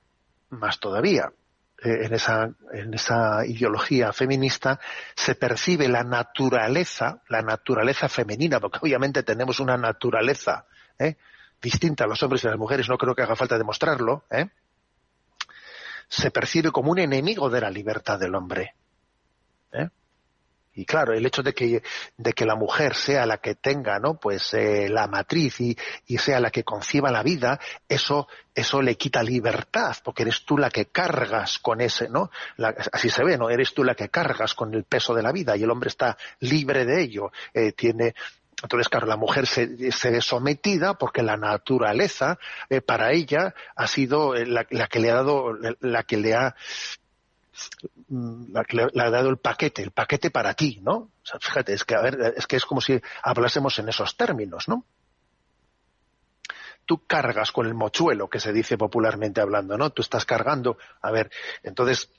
[0.51, 1.33] más todavía.
[1.83, 4.79] Eh, en esa, en esa ideología feminista
[5.15, 10.67] se percibe la naturaleza, la naturaleza femenina, porque obviamente tenemos una naturaleza
[10.99, 11.17] ¿eh?
[11.61, 14.51] distinta a los hombres y a las mujeres, no creo que haga falta demostrarlo, ¿eh?
[16.07, 18.75] se percibe como un enemigo de la libertad del hombre.
[19.73, 19.89] ¿eh?
[20.75, 21.83] Y claro, el hecho de que,
[22.17, 24.21] de que la mujer sea la que tenga, ¿no?
[24.21, 28.97] Pues eh, la matriz y, y, sea la que conciba la vida, eso, eso le
[28.97, 32.31] quita libertad, porque eres tú la que cargas con ese, ¿no?
[32.93, 33.51] así se ve, ¿no?
[33.51, 36.17] Eres tú la que cargas con el peso de la vida y el hombre está
[36.39, 37.33] libre de ello.
[37.53, 38.15] Eh, tiene,
[38.63, 43.87] entonces, claro, la mujer se, se ve sometida porque la naturaleza eh, para ella ha
[43.87, 46.55] sido la, la, que le ha dado, la que le ha
[48.09, 51.11] Mm, le, ha dado el paquete, el paquete para ti, ¿no?
[51.41, 54.85] fíjate, es que, a ver, es que es como si hablásemos en esos términos, ¿no?
[56.87, 59.91] Tú cargas con el mochuelo, que se dice popularmente hablando, ¿no?
[59.91, 61.31] Tú estás cargando, a ver,
[61.63, 62.11] entonces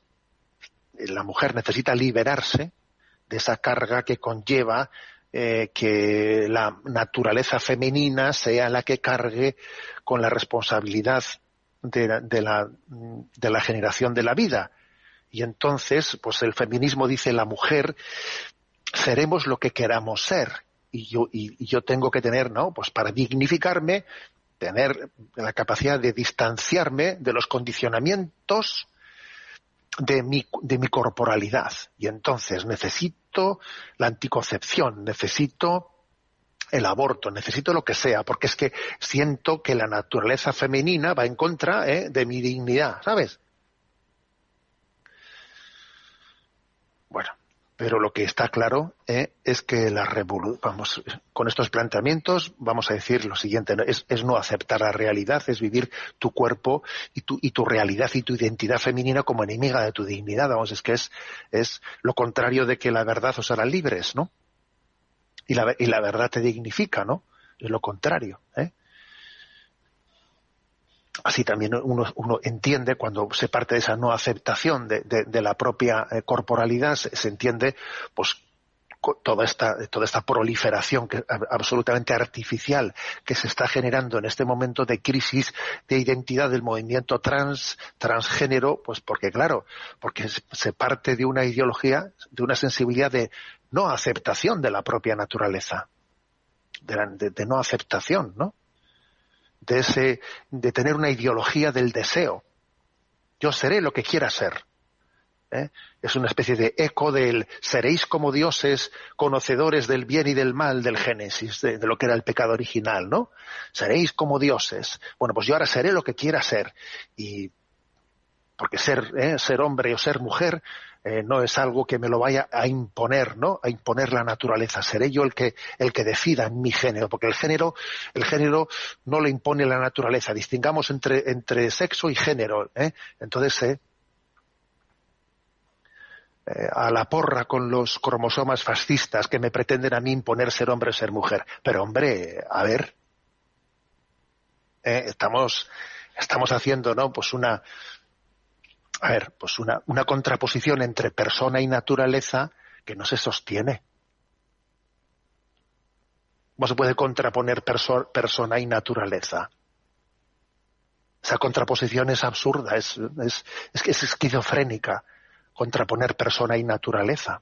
[0.94, 2.72] la mujer necesita liberarse
[3.28, 4.90] de esa carga que conlleva
[5.34, 9.56] eh, que la naturaleza femenina sea la que cargue
[10.04, 11.24] con la responsabilidad
[11.82, 12.08] de
[12.42, 14.72] la, de la generación de la vida
[15.32, 17.96] y entonces, pues el feminismo dice la mujer,
[18.94, 20.52] seremos lo que queramos ser.
[20.92, 22.74] Y yo, y, yo tengo que tener, ¿no?
[22.74, 24.04] Pues para dignificarme,
[24.58, 28.88] tener la capacidad de distanciarme de los condicionamientos
[29.98, 31.72] de mi, de mi corporalidad.
[31.98, 33.62] Y entonces necesito
[33.98, 35.88] la anticoncepción, necesito
[36.72, 41.26] el aborto, necesito lo que sea, porque es que siento que la naturaleza femenina va
[41.26, 42.10] en contra ¿eh?
[42.10, 43.40] de mi dignidad, ¿sabes?
[47.12, 47.30] Bueno,
[47.76, 50.08] pero lo que está claro eh, es que la
[50.62, 55.60] vamos, con estos planteamientos vamos a decir lo siguiente, es, no aceptar la realidad, es
[55.60, 59.92] vivir tu cuerpo y tu, y tu realidad y tu identidad femenina como enemiga de
[59.92, 61.12] tu dignidad, vamos, es que es,
[61.52, 64.32] es lo contrario de que la verdad os hará libres, ¿no?
[65.48, 67.24] Y la, y la verdad te dignifica, ¿no?
[67.60, 68.72] Es lo contrario, ¿eh?
[71.24, 76.22] Así también uno, entiende cuando se parte de esa no aceptación de, la propia eh,
[76.24, 77.76] corporalidad, se, entiende
[78.14, 78.38] pues
[79.24, 82.94] toda esta, toda esta proliferación que, absolutamente artificial
[83.26, 85.54] que se está generando en este momento de crisis
[85.88, 89.66] de identidad del movimiento trans, transgénero, pues porque claro,
[90.00, 93.32] porque se parte de una ideología, de una sensibilidad de
[93.72, 95.90] no aceptación de la propia naturaleza,
[96.82, 98.54] de no aceptación, ¿no?
[99.62, 100.20] De ese,
[100.50, 102.44] de tener una ideología del deseo.
[103.40, 104.66] Yo seré lo que quiera ser.
[105.52, 105.70] ¿eh?
[106.02, 110.84] Es una especie de eco del seréis como dioses, conocedores del bien y del mal
[110.84, 113.32] del Génesis, de, lo que era el pecado original, ¿no?
[113.72, 115.00] Seréis como dioses.
[115.20, 116.74] Bueno, pues yo ahora seré lo que quiera ser.
[117.16, 117.52] Y
[118.62, 119.40] porque ser, ¿eh?
[119.40, 120.62] ser hombre o ser mujer
[121.04, 123.60] eh, no es algo que me lo vaya a imponer, ¿no?
[123.64, 124.84] A imponer la naturaleza.
[124.84, 127.74] Seré yo el que, el que decida mi género, porque el género,
[128.14, 128.68] el género
[129.06, 130.32] no le impone la naturaleza.
[130.32, 132.92] Distingamos entre, entre sexo y género, ¿eh?
[133.20, 133.80] Entonces, ¿eh?
[136.46, 140.70] eh a la porra con los cromosomas fascistas que me pretenden a mí imponer ser
[140.70, 141.44] hombre o ser mujer.
[141.64, 142.94] Pero hombre, a ver,
[144.84, 145.68] estamos,
[146.16, 147.12] estamos haciendo, ¿no?
[147.12, 147.64] Pues una,
[149.02, 152.52] a ver, pues una, una contraposición entre persona y naturaleza
[152.86, 153.82] que no se sostiene.
[156.56, 159.50] ¿Cómo se puede contraponer persona y naturaleza?
[161.24, 165.04] Esa contraposición es absurda, es, es, es, es esquizofrénica,
[165.54, 167.42] contraponer persona y naturaleza.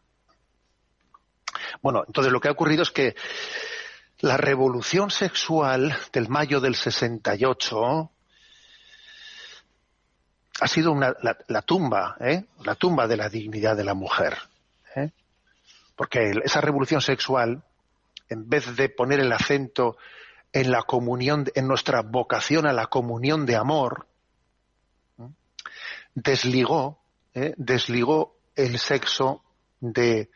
[1.82, 3.15] Bueno, entonces lo que ha ocurrido es que
[4.19, 8.12] la revolución sexual del mayo del 68
[10.62, 12.45] ha sido la, tumba, ¿eh?
[12.63, 14.38] la tumba de la dignidad de la mujer.
[14.95, 15.12] ¿eh?
[15.95, 17.63] Porque esa revolución sexual,
[18.30, 19.98] en vez de poner el acento
[20.52, 24.08] en la comunión, en nuestra vocación a la comunión de amor,
[26.13, 27.00] desligó,
[27.34, 27.54] ¿eh?
[27.58, 29.43] desligó el sexo
[29.80, 30.30] de,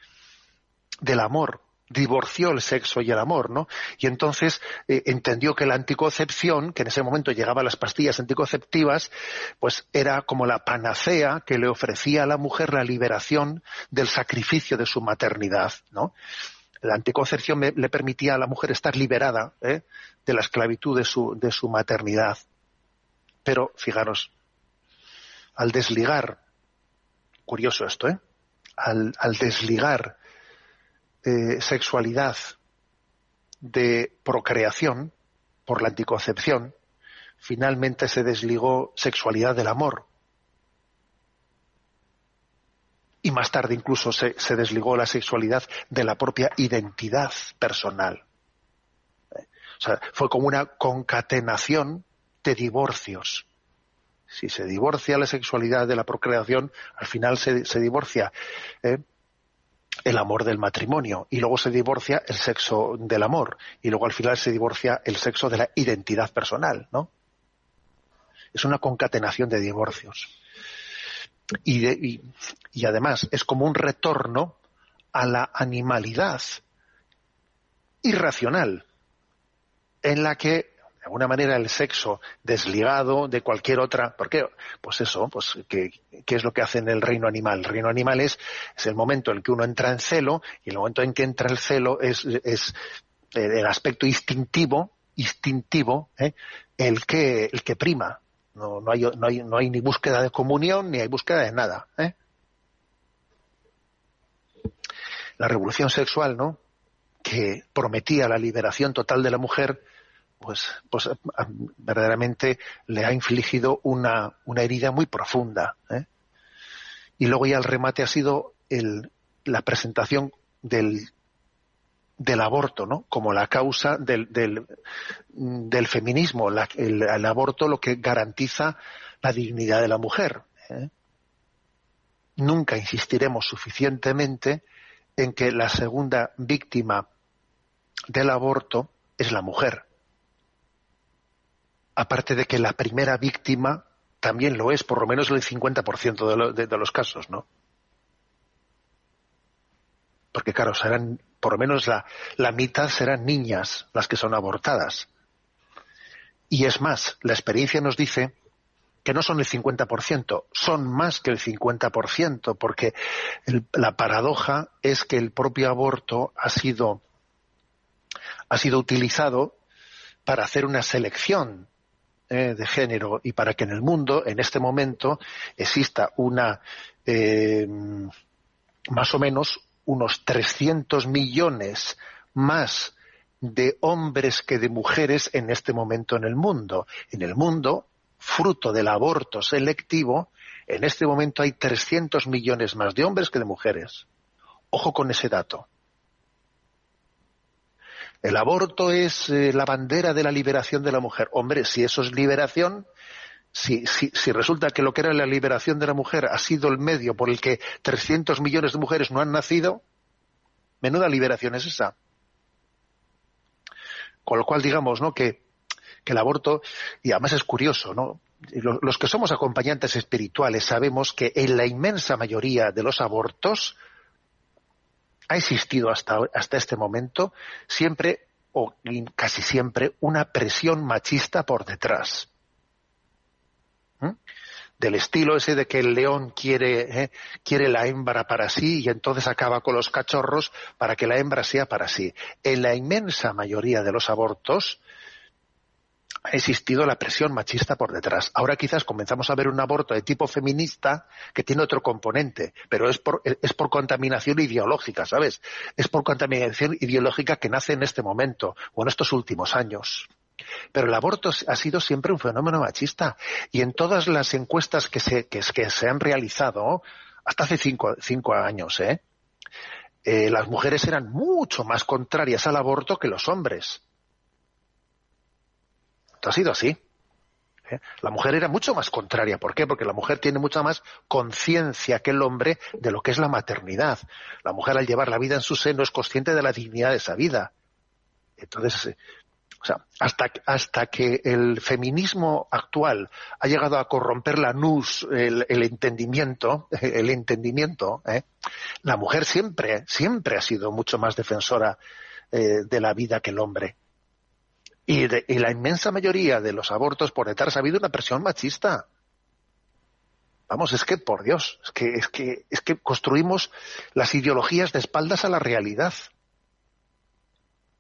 [1.01, 1.61] del amor
[1.93, 3.67] divorció el sexo y el amor, ¿no?
[3.97, 9.11] Y entonces eh, entendió que la anticoncepción, que en ese momento llegaban las pastillas anticonceptivas,
[9.59, 14.75] pues era como la panacea que le ofrecía a la mujer la liberación del sacrificio
[14.75, 16.13] de su maternidad, ¿no?
[16.81, 19.83] La anticoncepción le permitía a la mujer estar liberada ¿eh?
[20.25, 22.37] de la esclavitud de su, de su maternidad.
[23.41, 24.31] Pero, fijaros,
[25.55, 26.39] al desligar,
[27.45, 28.19] curioso esto, ¿eh?
[28.75, 30.17] Al, al desligar
[31.25, 32.35] eh, sexualidad
[33.61, 35.13] de procreación
[35.65, 36.75] por la anticoncepción,
[37.37, 40.05] finalmente se desligó sexualidad del amor.
[43.21, 48.25] Y más tarde incluso se, desligó la sexualidad de la propia identidad personal.
[49.31, 52.03] O sea, fue como una concatenación
[52.43, 53.47] de divorcios.
[54.27, 58.33] Si se divorcia la sexualidad de la procreación, al final se, divorcia
[58.81, 58.99] ¿eh?
[60.03, 64.13] El amor del matrimonio y luego se divorcia el sexo del amor y luego al
[64.13, 67.09] final se divorcia el sexo de la identidad personal, ¿no?
[68.53, 70.29] Es una concatenación de divorcios.
[71.63, 72.21] Y,
[72.85, 74.55] además es como un retorno
[75.11, 76.41] a la animalidad
[78.01, 78.85] irracional
[80.01, 80.72] en la que
[81.03, 84.45] de alguna manera el sexo desligado de cualquier otra, ¿por qué?
[84.79, 85.91] Pues eso, pues ¿qué,
[86.25, 87.59] es lo que hace en el reino animal?
[87.59, 88.39] El reino animal es,
[88.85, 91.57] el momento en que uno entra en celo y el momento en que entra el
[91.57, 92.73] celo es, es
[93.33, 96.35] el aspecto instintivo, instintivo, ¿eh?
[96.77, 98.21] el que el que prima.
[98.53, 101.51] No, no, hay, no, hay, no hay ni búsqueda de comunión ni hay búsqueda de
[101.51, 101.87] nada.
[101.97, 102.13] ¿eh?
[105.37, 106.59] La revolución sexual, ¿no?
[107.21, 109.83] que prometía la liberación total de la mujer,
[110.43, 111.09] pues, pues
[111.77, 115.77] verdaderamente le ha infligido una, una herida muy profunda.
[115.89, 116.05] ¿eh?
[117.17, 119.09] Y luego ya el remate ha sido el,
[119.45, 121.07] la presentación del,
[122.17, 123.05] del aborto, ¿no?
[123.07, 124.67] Como la causa del, del,
[125.29, 128.77] del feminismo, el, el, aborto lo que garantiza
[129.21, 130.41] la dignidad de la mujer.
[130.69, 130.89] ¿eh?
[132.35, 134.63] Nunca insistiremos suficientemente
[135.15, 137.07] en que la segunda víctima
[138.09, 139.85] del aborto es la mujer
[141.95, 143.85] aparte de que la primera víctima
[144.19, 147.45] también lo es, por lo menos el 50% de, de, los casos, ¿no?
[150.31, 152.05] Porque claro, serán, por lo menos la,
[152.37, 155.09] la mitad serán niñas las que son abortadas.
[156.49, 158.33] Y es más, la experiencia nos dice
[159.03, 162.93] que no son el 50%, son más que el 50%, porque
[163.73, 167.01] la paradoja es que el propio aborto ha sido,
[168.47, 169.57] ha sido utilizado
[170.23, 171.67] para hacer una selección
[172.33, 175.19] eh, de género y para que en el mundo, en este momento,
[175.55, 176.59] exista una,
[177.05, 177.67] eh,
[178.89, 181.97] más o menos, unos 300 millones
[182.33, 182.95] más
[183.39, 186.87] de hombres que de mujeres en este momento en el mundo.
[187.11, 190.29] En el mundo, fruto del aborto selectivo,
[190.65, 194.07] en este momento hay 300 millones más de hombres que de mujeres.
[194.71, 195.67] Ojo con ese dato.
[198.23, 201.27] El aborto es eh, la bandera de la liberación de la mujer.
[201.33, 202.87] Hombre, si eso es liberación,
[203.51, 206.69] si, si, si, resulta que lo que era la liberación de la mujer ha sido
[206.69, 209.83] el medio por el que 300 millones de mujeres no han nacido,
[210.79, 211.97] menuda liberación es esa.
[214.23, 215.13] Con lo cual, digamos, ¿no?
[215.13, 215.43] Que,
[216.05, 216.61] que el aborto,
[217.01, 218.21] y además es curioso, ¿no?
[218.81, 223.75] Los que somos acompañantes espirituales sabemos que en la inmensa mayoría de los abortos
[225.27, 227.33] ha existido hasta, hasta este momento
[227.67, 228.75] siempre o
[229.15, 232.29] casi siempre una presión machista por detrás.
[233.99, 234.11] ¿Mm?
[234.77, 237.11] Del estilo ese de que el león quiere, ¿eh?
[237.43, 241.43] quiere la hembra para sí y entonces acaba con los cachorros para que la hembra
[241.43, 242.13] sea para sí.
[242.43, 244.79] En la inmensa mayoría de los abortos,
[246.23, 248.31] ha existido la presión machista por detrás.
[248.33, 252.89] Ahora quizás comenzamos a ver un aborto de tipo feminista que tiene otro componente, pero
[252.89, 255.41] es por, es por contaminación ideológica, ¿sabes?
[255.75, 260.07] Es por contaminación ideológica que nace en este momento o en estos últimos años.
[260.71, 263.17] Pero el aborto ha sido siempre un fenómeno machista
[263.51, 266.83] y en todas las encuestas que se, que, se han realizado,
[267.25, 269.01] hasta hace cinco, cinco años, ¿eh?
[270.05, 273.81] Eh, las mujeres eran mucho más contrarias al aborto que los hombres
[276.29, 276.77] ha sido así.
[277.69, 277.79] ¿eh?
[278.01, 279.37] La mujer era mucho más contraria.
[279.37, 279.67] ¿Por qué?
[279.67, 283.27] Porque la mujer tiene mucha más conciencia que el hombre de lo que es la
[283.27, 283.99] maternidad.
[284.43, 286.97] La mujer al llevar la vida en su seno es consciente de la dignidad de
[286.97, 287.53] esa vida.
[288.37, 288.97] Entonces, eh,
[289.61, 293.09] o sea, hasta, hasta que el feminismo actual
[293.39, 298.23] ha llegado a corromper la nus, el, entendimiento, el entendimiento, ¿eh?
[298.81, 301.77] la mujer siempre, siempre ha sido mucho más defensora
[302.31, 303.75] de la vida que el hombre.
[304.85, 308.87] Y, de, la inmensa mayoría de los abortos por detrás ha habido una presión machista.
[310.47, 313.49] Vamos, es que por Dios, es que, es que, es que construimos
[313.93, 315.93] las ideologías de espaldas a la realidad.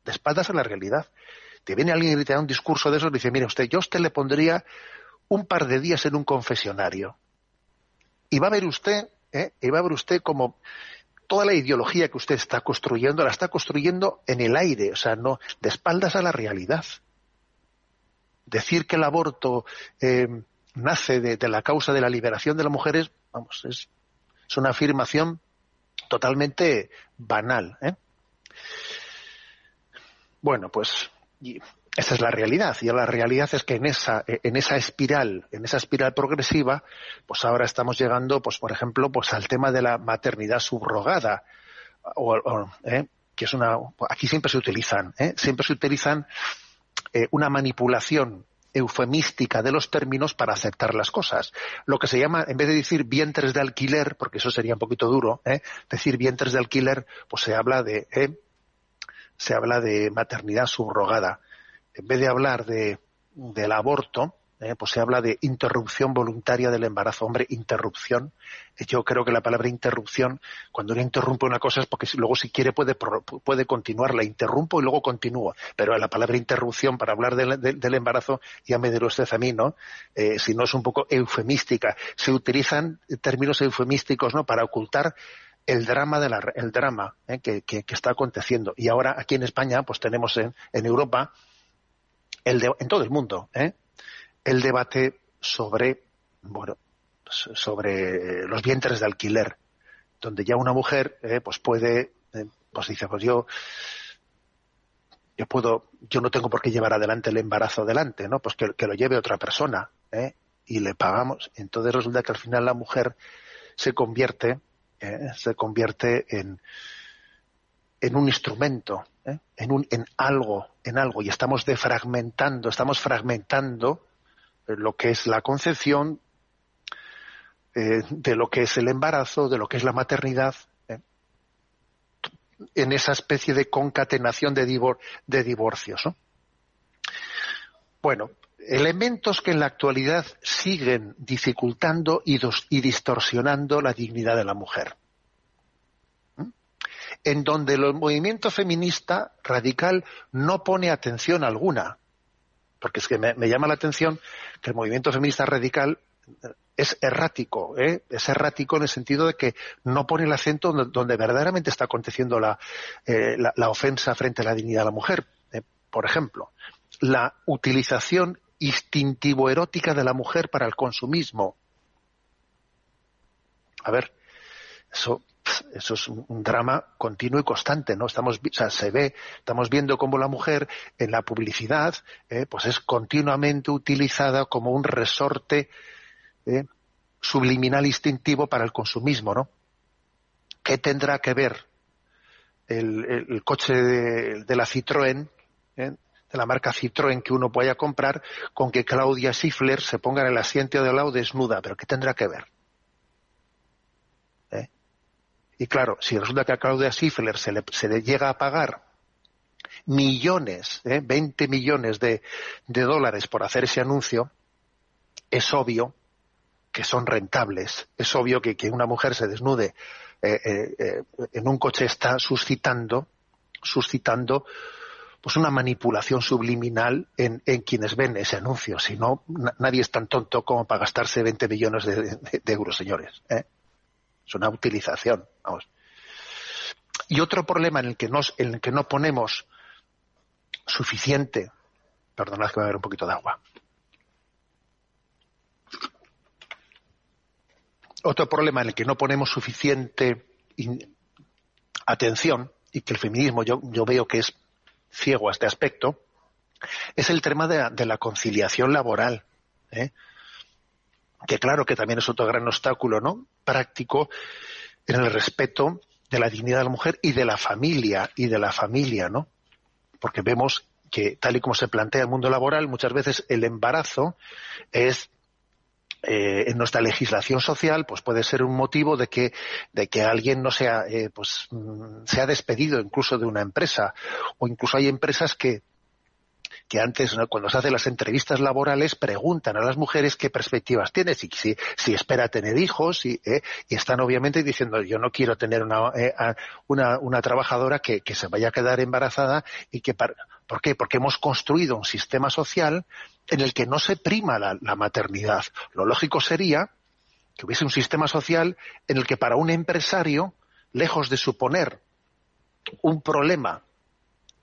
[0.05, 1.07] De espaldas a la realidad.
[1.63, 3.77] Te viene alguien y te da un discurso de esos y dice, mire usted, yo
[3.77, 4.65] a usted le pondría
[5.27, 7.17] un par de días en un confesionario.
[8.29, 9.51] Y va a ver usted, ¿eh?
[9.61, 10.57] y va a ver usted como
[11.27, 15.15] toda la ideología que usted está construyendo la está construyendo en el aire, o sea,
[15.15, 16.85] no de espaldas a la realidad.
[18.45, 19.65] Decir que el aborto
[20.01, 20.27] eh,
[20.75, 23.89] nace de, la causa de la liberación de las mujeres, vamos, es,
[24.55, 25.39] una afirmación
[26.09, 27.77] totalmente banal.
[27.81, 27.95] ¿eh?
[30.41, 31.09] Bueno, pues
[31.95, 32.75] esa es la realidad.
[32.81, 36.83] Y la realidad es que en esa, en esa espiral, en esa espiral progresiva,
[37.27, 41.43] pues ahora estamos llegando, pues por ejemplo, pues al tema de la maternidad subrogada,
[42.15, 43.07] o, ¿eh?
[43.35, 43.77] que es una,
[44.09, 45.33] aquí siempre se utilizan, ¿eh?
[45.37, 46.25] siempre se utilizan
[47.13, 51.53] eh, una manipulación eufemística de los términos para aceptar las cosas.
[51.85, 54.79] Lo que se llama, en vez de decir vientres de alquiler, porque eso sería un
[54.79, 55.61] poquito duro, ¿eh?
[55.89, 58.39] decir vientres de alquiler, pues se habla de, ¿eh?
[59.37, 61.39] se habla de maternidad subrogada
[61.93, 62.99] en vez de hablar de,
[63.33, 67.25] del aborto, eh, pues se habla de interrupción voluntaria del embarazo.
[67.25, 68.31] Hombre, interrupción.
[68.77, 70.39] Eh, yo creo que la palabra interrupción,
[70.71, 74.15] cuando uno interrumpe una cosa es porque luego si quiere puede, puede continuar.
[74.15, 75.53] La interrumpo y luego continúo.
[75.75, 79.75] Pero la palabra interrupción para hablar del embarazo, ya me dirá usted a mí, ¿no?
[80.15, 81.97] Eh, si no es un poco eufemística.
[82.15, 84.45] Se utilizan términos eufemísticos, ¿no?
[84.45, 85.13] Para ocultar
[85.65, 88.73] el drama de la, el drama que, que, está aconteciendo.
[88.77, 91.31] Y ahora aquí en España, pues tenemos en, en Europa,
[92.45, 93.73] en todo el mundo, ¿eh?
[94.43, 96.03] el debate sobre,
[96.41, 96.77] bueno,
[97.29, 99.57] sobre los vientres de alquiler,
[100.21, 101.41] donde ya una mujer, ¿eh?
[101.41, 103.45] pues puede, eh, pues dice, pues yo,
[105.37, 108.39] yo puedo, yo no tengo por qué llevar adelante el embarazo adelante, ¿no?
[108.39, 110.35] Pues que, lo lleve otra persona, ¿eh?
[110.65, 111.51] Y le pagamos.
[111.55, 113.15] Entonces resulta que al final la mujer
[113.75, 114.59] se convierte,
[115.35, 116.61] se convierte en,
[117.99, 119.39] en un instrumento, ¿eh?
[119.57, 124.05] en, algo, en algo, y estamos defragmentando, estamos fragmentando
[124.67, 126.19] eh, lo que es la concepción,
[127.75, 130.55] eh, de lo que es el embarazo, de lo que es la maternidad,
[132.75, 134.65] en esa especie de concatenación de,
[135.43, 136.03] divorcios.
[138.01, 142.39] Bueno, elementos que en la actualidad siguen dificultando y
[142.79, 144.95] distorsionando la dignidad de la mujer
[147.23, 151.97] en donde el movimiento feminista radical no pone atención alguna.
[152.79, 154.19] porque es que me, llama la atención
[154.61, 155.99] que el movimiento feminista radical
[156.75, 158.03] es errático, ¿eh?
[158.09, 162.39] es errático en el sentido de que no pone el acento donde, verdaderamente está aconteciendo
[163.05, 165.25] eh, la, ofensa frente a la dignidad de la mujer.
[165.51, 165.61] ¿eh?
[165.89, 166.51] Por ejemplo,
[166.99, 171.55] la utilización instintivo-erótica de la mujer para el consumismo.
[173.83, 174.13] A ver,
[174.91, 175.21] eso,
[175.73, 178.05] eso es un drama continuo y constante, ¿no?
[178.05, 178.39] Estamos,
[178.69, 180.67] se ve, estamos viendo cómo la mujer
[180.97, 181.95] en la publicidad,
[182.49, 185.69] pues es continuamente utilizada como un resorte
[186.45, 186.65] ¿eh?
[187.21, 189.49] subliminal instintivo para el consumismo, ¿no?
[190.61, 191.65] ¿Qué tendrá que ver
[192.67, 195.27] el, coche de, la Citroën,
[195.75, 195.91] ¿eh?
[196.31, 198.21] de la marca Citroën que uno vaya a comprar,
[198.53, 201.61] con que Claudia Schiffler se ponga en el asiento de al lado desnuda?
[201.61, 202.45] ¿Pero qué tendrá que ver?
[204.51, 204.69] ¿Eh?
[205.63, 208.83] Y claro, si resulta que a Claudia Schiffler se le, se le llega a pagar
[209.85, 210.99] millones, ¿eh?
[211.01, 212.21] 20 millones de,
[212.67, 214.29] dólares por hacer ese anuncio,
[215.31, 215.95] es obvio
[216.69, 217.87] que son rentables.
[217.97, 219.73] Es obvio que que una mujer se desnude
[220.21, 223.07] eh, eh, eh, en un coche está suscitando,
[223.61, 224.45] suscitando
[225.21, 228.79] pues una manipulación subliminal en, quienes ven ese anuncio.
[228.79, 229.23] Si no,
[229.59, 233.23] nadie es tan tonto como para gastarse 20 millones de, euros, señores.
[234.25, 235.25] Es una utilización.
[235.43, 235.67] Vamos.
[237.07, 239.45] Y otro problema en el que, nos, en el que no ponemos
[240.65, 241.51] suficiente,
[242.15, 243.39] perdonad que voy a ver un poquito de agua.
[248.03, 250.25] otro problema en el que no ponemos suficiente
[251.85, 254.35] atención y que el feminismo yo, veo que es
[254.91, 256.01] ciego a este aspecto,
[256.95, 259.23] es el tema de, la conciliación laboral.
[259.71, 259.91] ¿eh?
[261.27, 263.25] Que claro que también es otro gran obstáculo ¿no?
[263.43, 264.09] práctico
[264.87, 268.37] en el respeto de la dignidad de la mujer y de la familia, y de
[268.37, 269.27] la familia, ¿no?
[269.99, 274.15] Porque vemos que tal y como se plantea el mundo laboral, muchas veces el embarazo
[274.71, 275.09] es
[276.03, 279.33] eh, en nuestra legislación social pues puede ser un motivo de que
[279.71, 283.93] de que alguien no sea eh, pues mm, sea despedido incluso de una empresa
[284.37, 285.61] o incluso hay empresas que
[286.67, 291.15] que antes, cuando se hacen las entrevistas laborales, preguntan a las mujeres qué perspectivas tienen,
[291.15, 291.29] si,
[291.77, 295.91] si, espera tener hijos, y, eh, y están obviamente diciendo, yo no quiero tener una,
[295.95, 296.13] eh,
[296.67, 299.93] una, una, trabajadora que, que, se vaya a quedar embarazada y que...
[299.93, 300.75] ¿Por qué?
[300.75, 302.85] Porque hemos construido un sistema social
[303.27, 305.45] en el que no se prima la maternidad.
[305.71, 306.69] Lo lógico sería
[307.35, 308.57] que hubiese un sistema social
[308.87, 310.33] en el que para un empresario,
[310.71, 311.81] lejos de suponer
[312.81, 313.63] un problema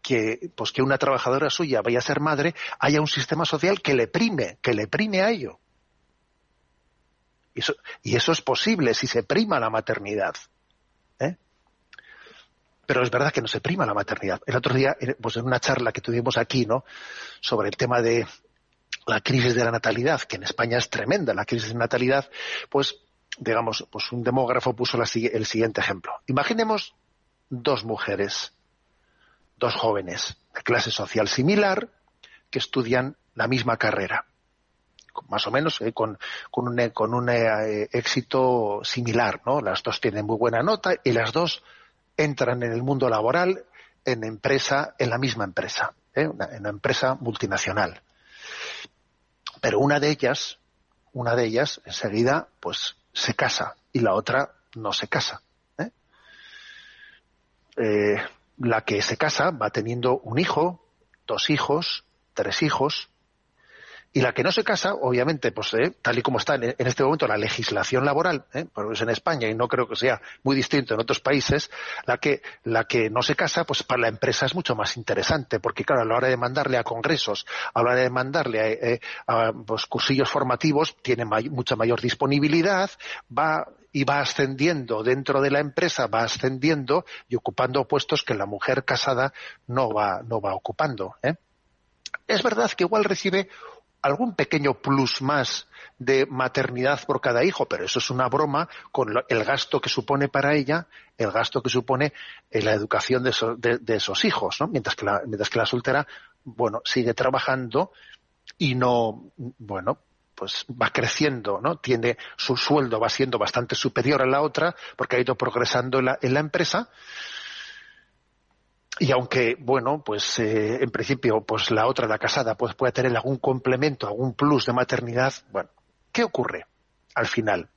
[0.03, 3.94] que, pues que una trabajadora suya vaya a ser madre, haya un sistema social que
[3.94, 5.59] le prime, que le prime a ello.
[8.03, 10.34] Y eso, es posible si se prima la maternidad.
[11.18, 11.36] ¿eh?
[12.86, 14.40] Pero es verdad que no se prima la maternidad.
[14.46, 16.84] El otro día, pues en una charla que tuvimos aquí, ¿no?
[17.40, 18.26] Sobre el tema de
[19.07, 22.30] la crisis de la natalidad, que en España es tremenda la crisis de natalidad,
[22.68, 22.96] pues,
[23.38, 26.12] digamos, pues un demógrafo puso el siguiente ejemplo.
[26.26, 26.94] Imaginemos
[27.48, 28.55] dos mujeres
[29.61, 31.88] dos jóvenes de clase social similar
[32.50, 34.24] que estudian la misma carrera,
[35.28, 36.18] más o menos eh, con,
[36.52, 39.61] un, con un eh, éxito similar, ¿no?
[39.61, 41.62] Las dos tienen muy buena nota y las dos
[42.16, 43.64] entran en el mundo laboral
[44.04, 46.26] en empresa, en la misma empresa, ¿eh?
[46.26, 48.02] una, en una empresa multinacional.
[49.61, 50.58] Pero una de ellas,
[51.12, 55.42] una de ellas, enseguida, pues se casa y la otra no se casa.
[55.78, 55.90] ¿eh?
[57.76, 58.16] eh
[58.61, 60.84] la que se casa va teniendo un hijo,
[61.26, 62.04] dos hijos,
[62.34, 63.11] tres hijos,
[64.12, 67.04] y la que no se casa, obviamente, pues eh, tal y como está en, este
[67.04, 70.56] momento la legislación laboral, eh, porque es en España y no creo que sea muy
[70.56, 71.70] distinto en otros países,
[72.06, 75.61] la que, la que no se casa, pues para la empresa es mucho más interesante,
[75.61, 78.68] porque claro, a la hora de mandarle a congresos, a la hora de mandarle a,
[79.48, 82.90] eh, pues, cursillos formativos, tiene mucha mayor disponibilidad,
[83.30, 88.47] va y va ascendiendo dentro de la empresa, va ascendiendo y ocupando puestos que la
[88.47, 89.32] mujer casada
[89.66, 91.16] no va, no va ocupando.
[91.22, 91.34] ¿eh?
[92.26, 93.49] Es verdad que igual recibe
[94.03, 95.66] algún pequeño plus más
[95.99, 100.28] de maternidad por cada hijo, pero eso es una broma con el gasto que supone
[100.28, 100.86] para ella,
[101.18, 102.14] el gasto que supone
[102.51, 104.68] en la educación de, esos hijos, ¿no?
[104.68, 106.07] Mientras que la, mientras que la soltera,
[106.45, 107.93] bueno, sigue trabajando
[108.57, 109.99] y no, bueno,
[110.41, 111.76] pues va creciendo, ¿no?
[111.76, 116.32] Tiene su sueldo va siendo bastante superior a la otra porque ha ido progresando en
[116.32, 116.88] la, empresa.
[118.99, 123.14] Y aunque, bueno, pues eh, en principio, pues la otra, la casada, pues puede tener
[123.14, 125.68] algún complemento, algún plus de maternidad, bueno,
[126.11, 126.64] ¿qué ocurre
[127.14, 127.68] al final?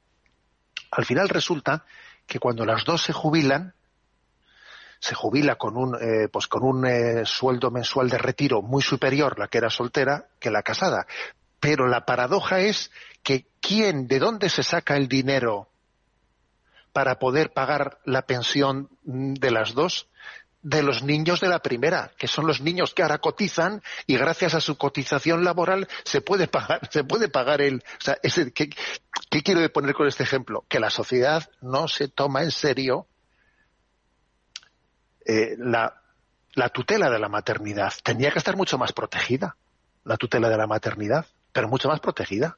[0.91, 1.83] Al final resulta
[2.25, 3.73] que cuando las dos se jubilan,
[4.99, 9.37] se jubila con un, eh, pues con un eh, sueldo mensual de retiro muy superior
[9.37, 11.05] la que era soltera que la casada.
[11.63, 12.91] Pero la paradoja es
[13.23, 15.69] que quién, de dónde se saca el dinero
[16.91, 20.09] para poder pagar la pensión de las dos,
[20.61, 24.55] de los niños de la primera, que son los niños que ahora cotizan y gracias
[24.55, 28.17] a su cotización laboral se puede pagar, se puede pagar el, o sea,
[28.53, 28.69] ¿qué,
[29.41, 30.65] quiero poner con este ejemplo?
[30.67, 33.07] Que la sociedad no se toma en serio
[35.25, 36.01] eh, la,
[36.55, 37.93] la tutela de la maternidad.
[38.03, 39.55] Tenía que estar mucho más protegida,
[40.03, 42.57] la tutela de la maternidad, pero mucho más protegida.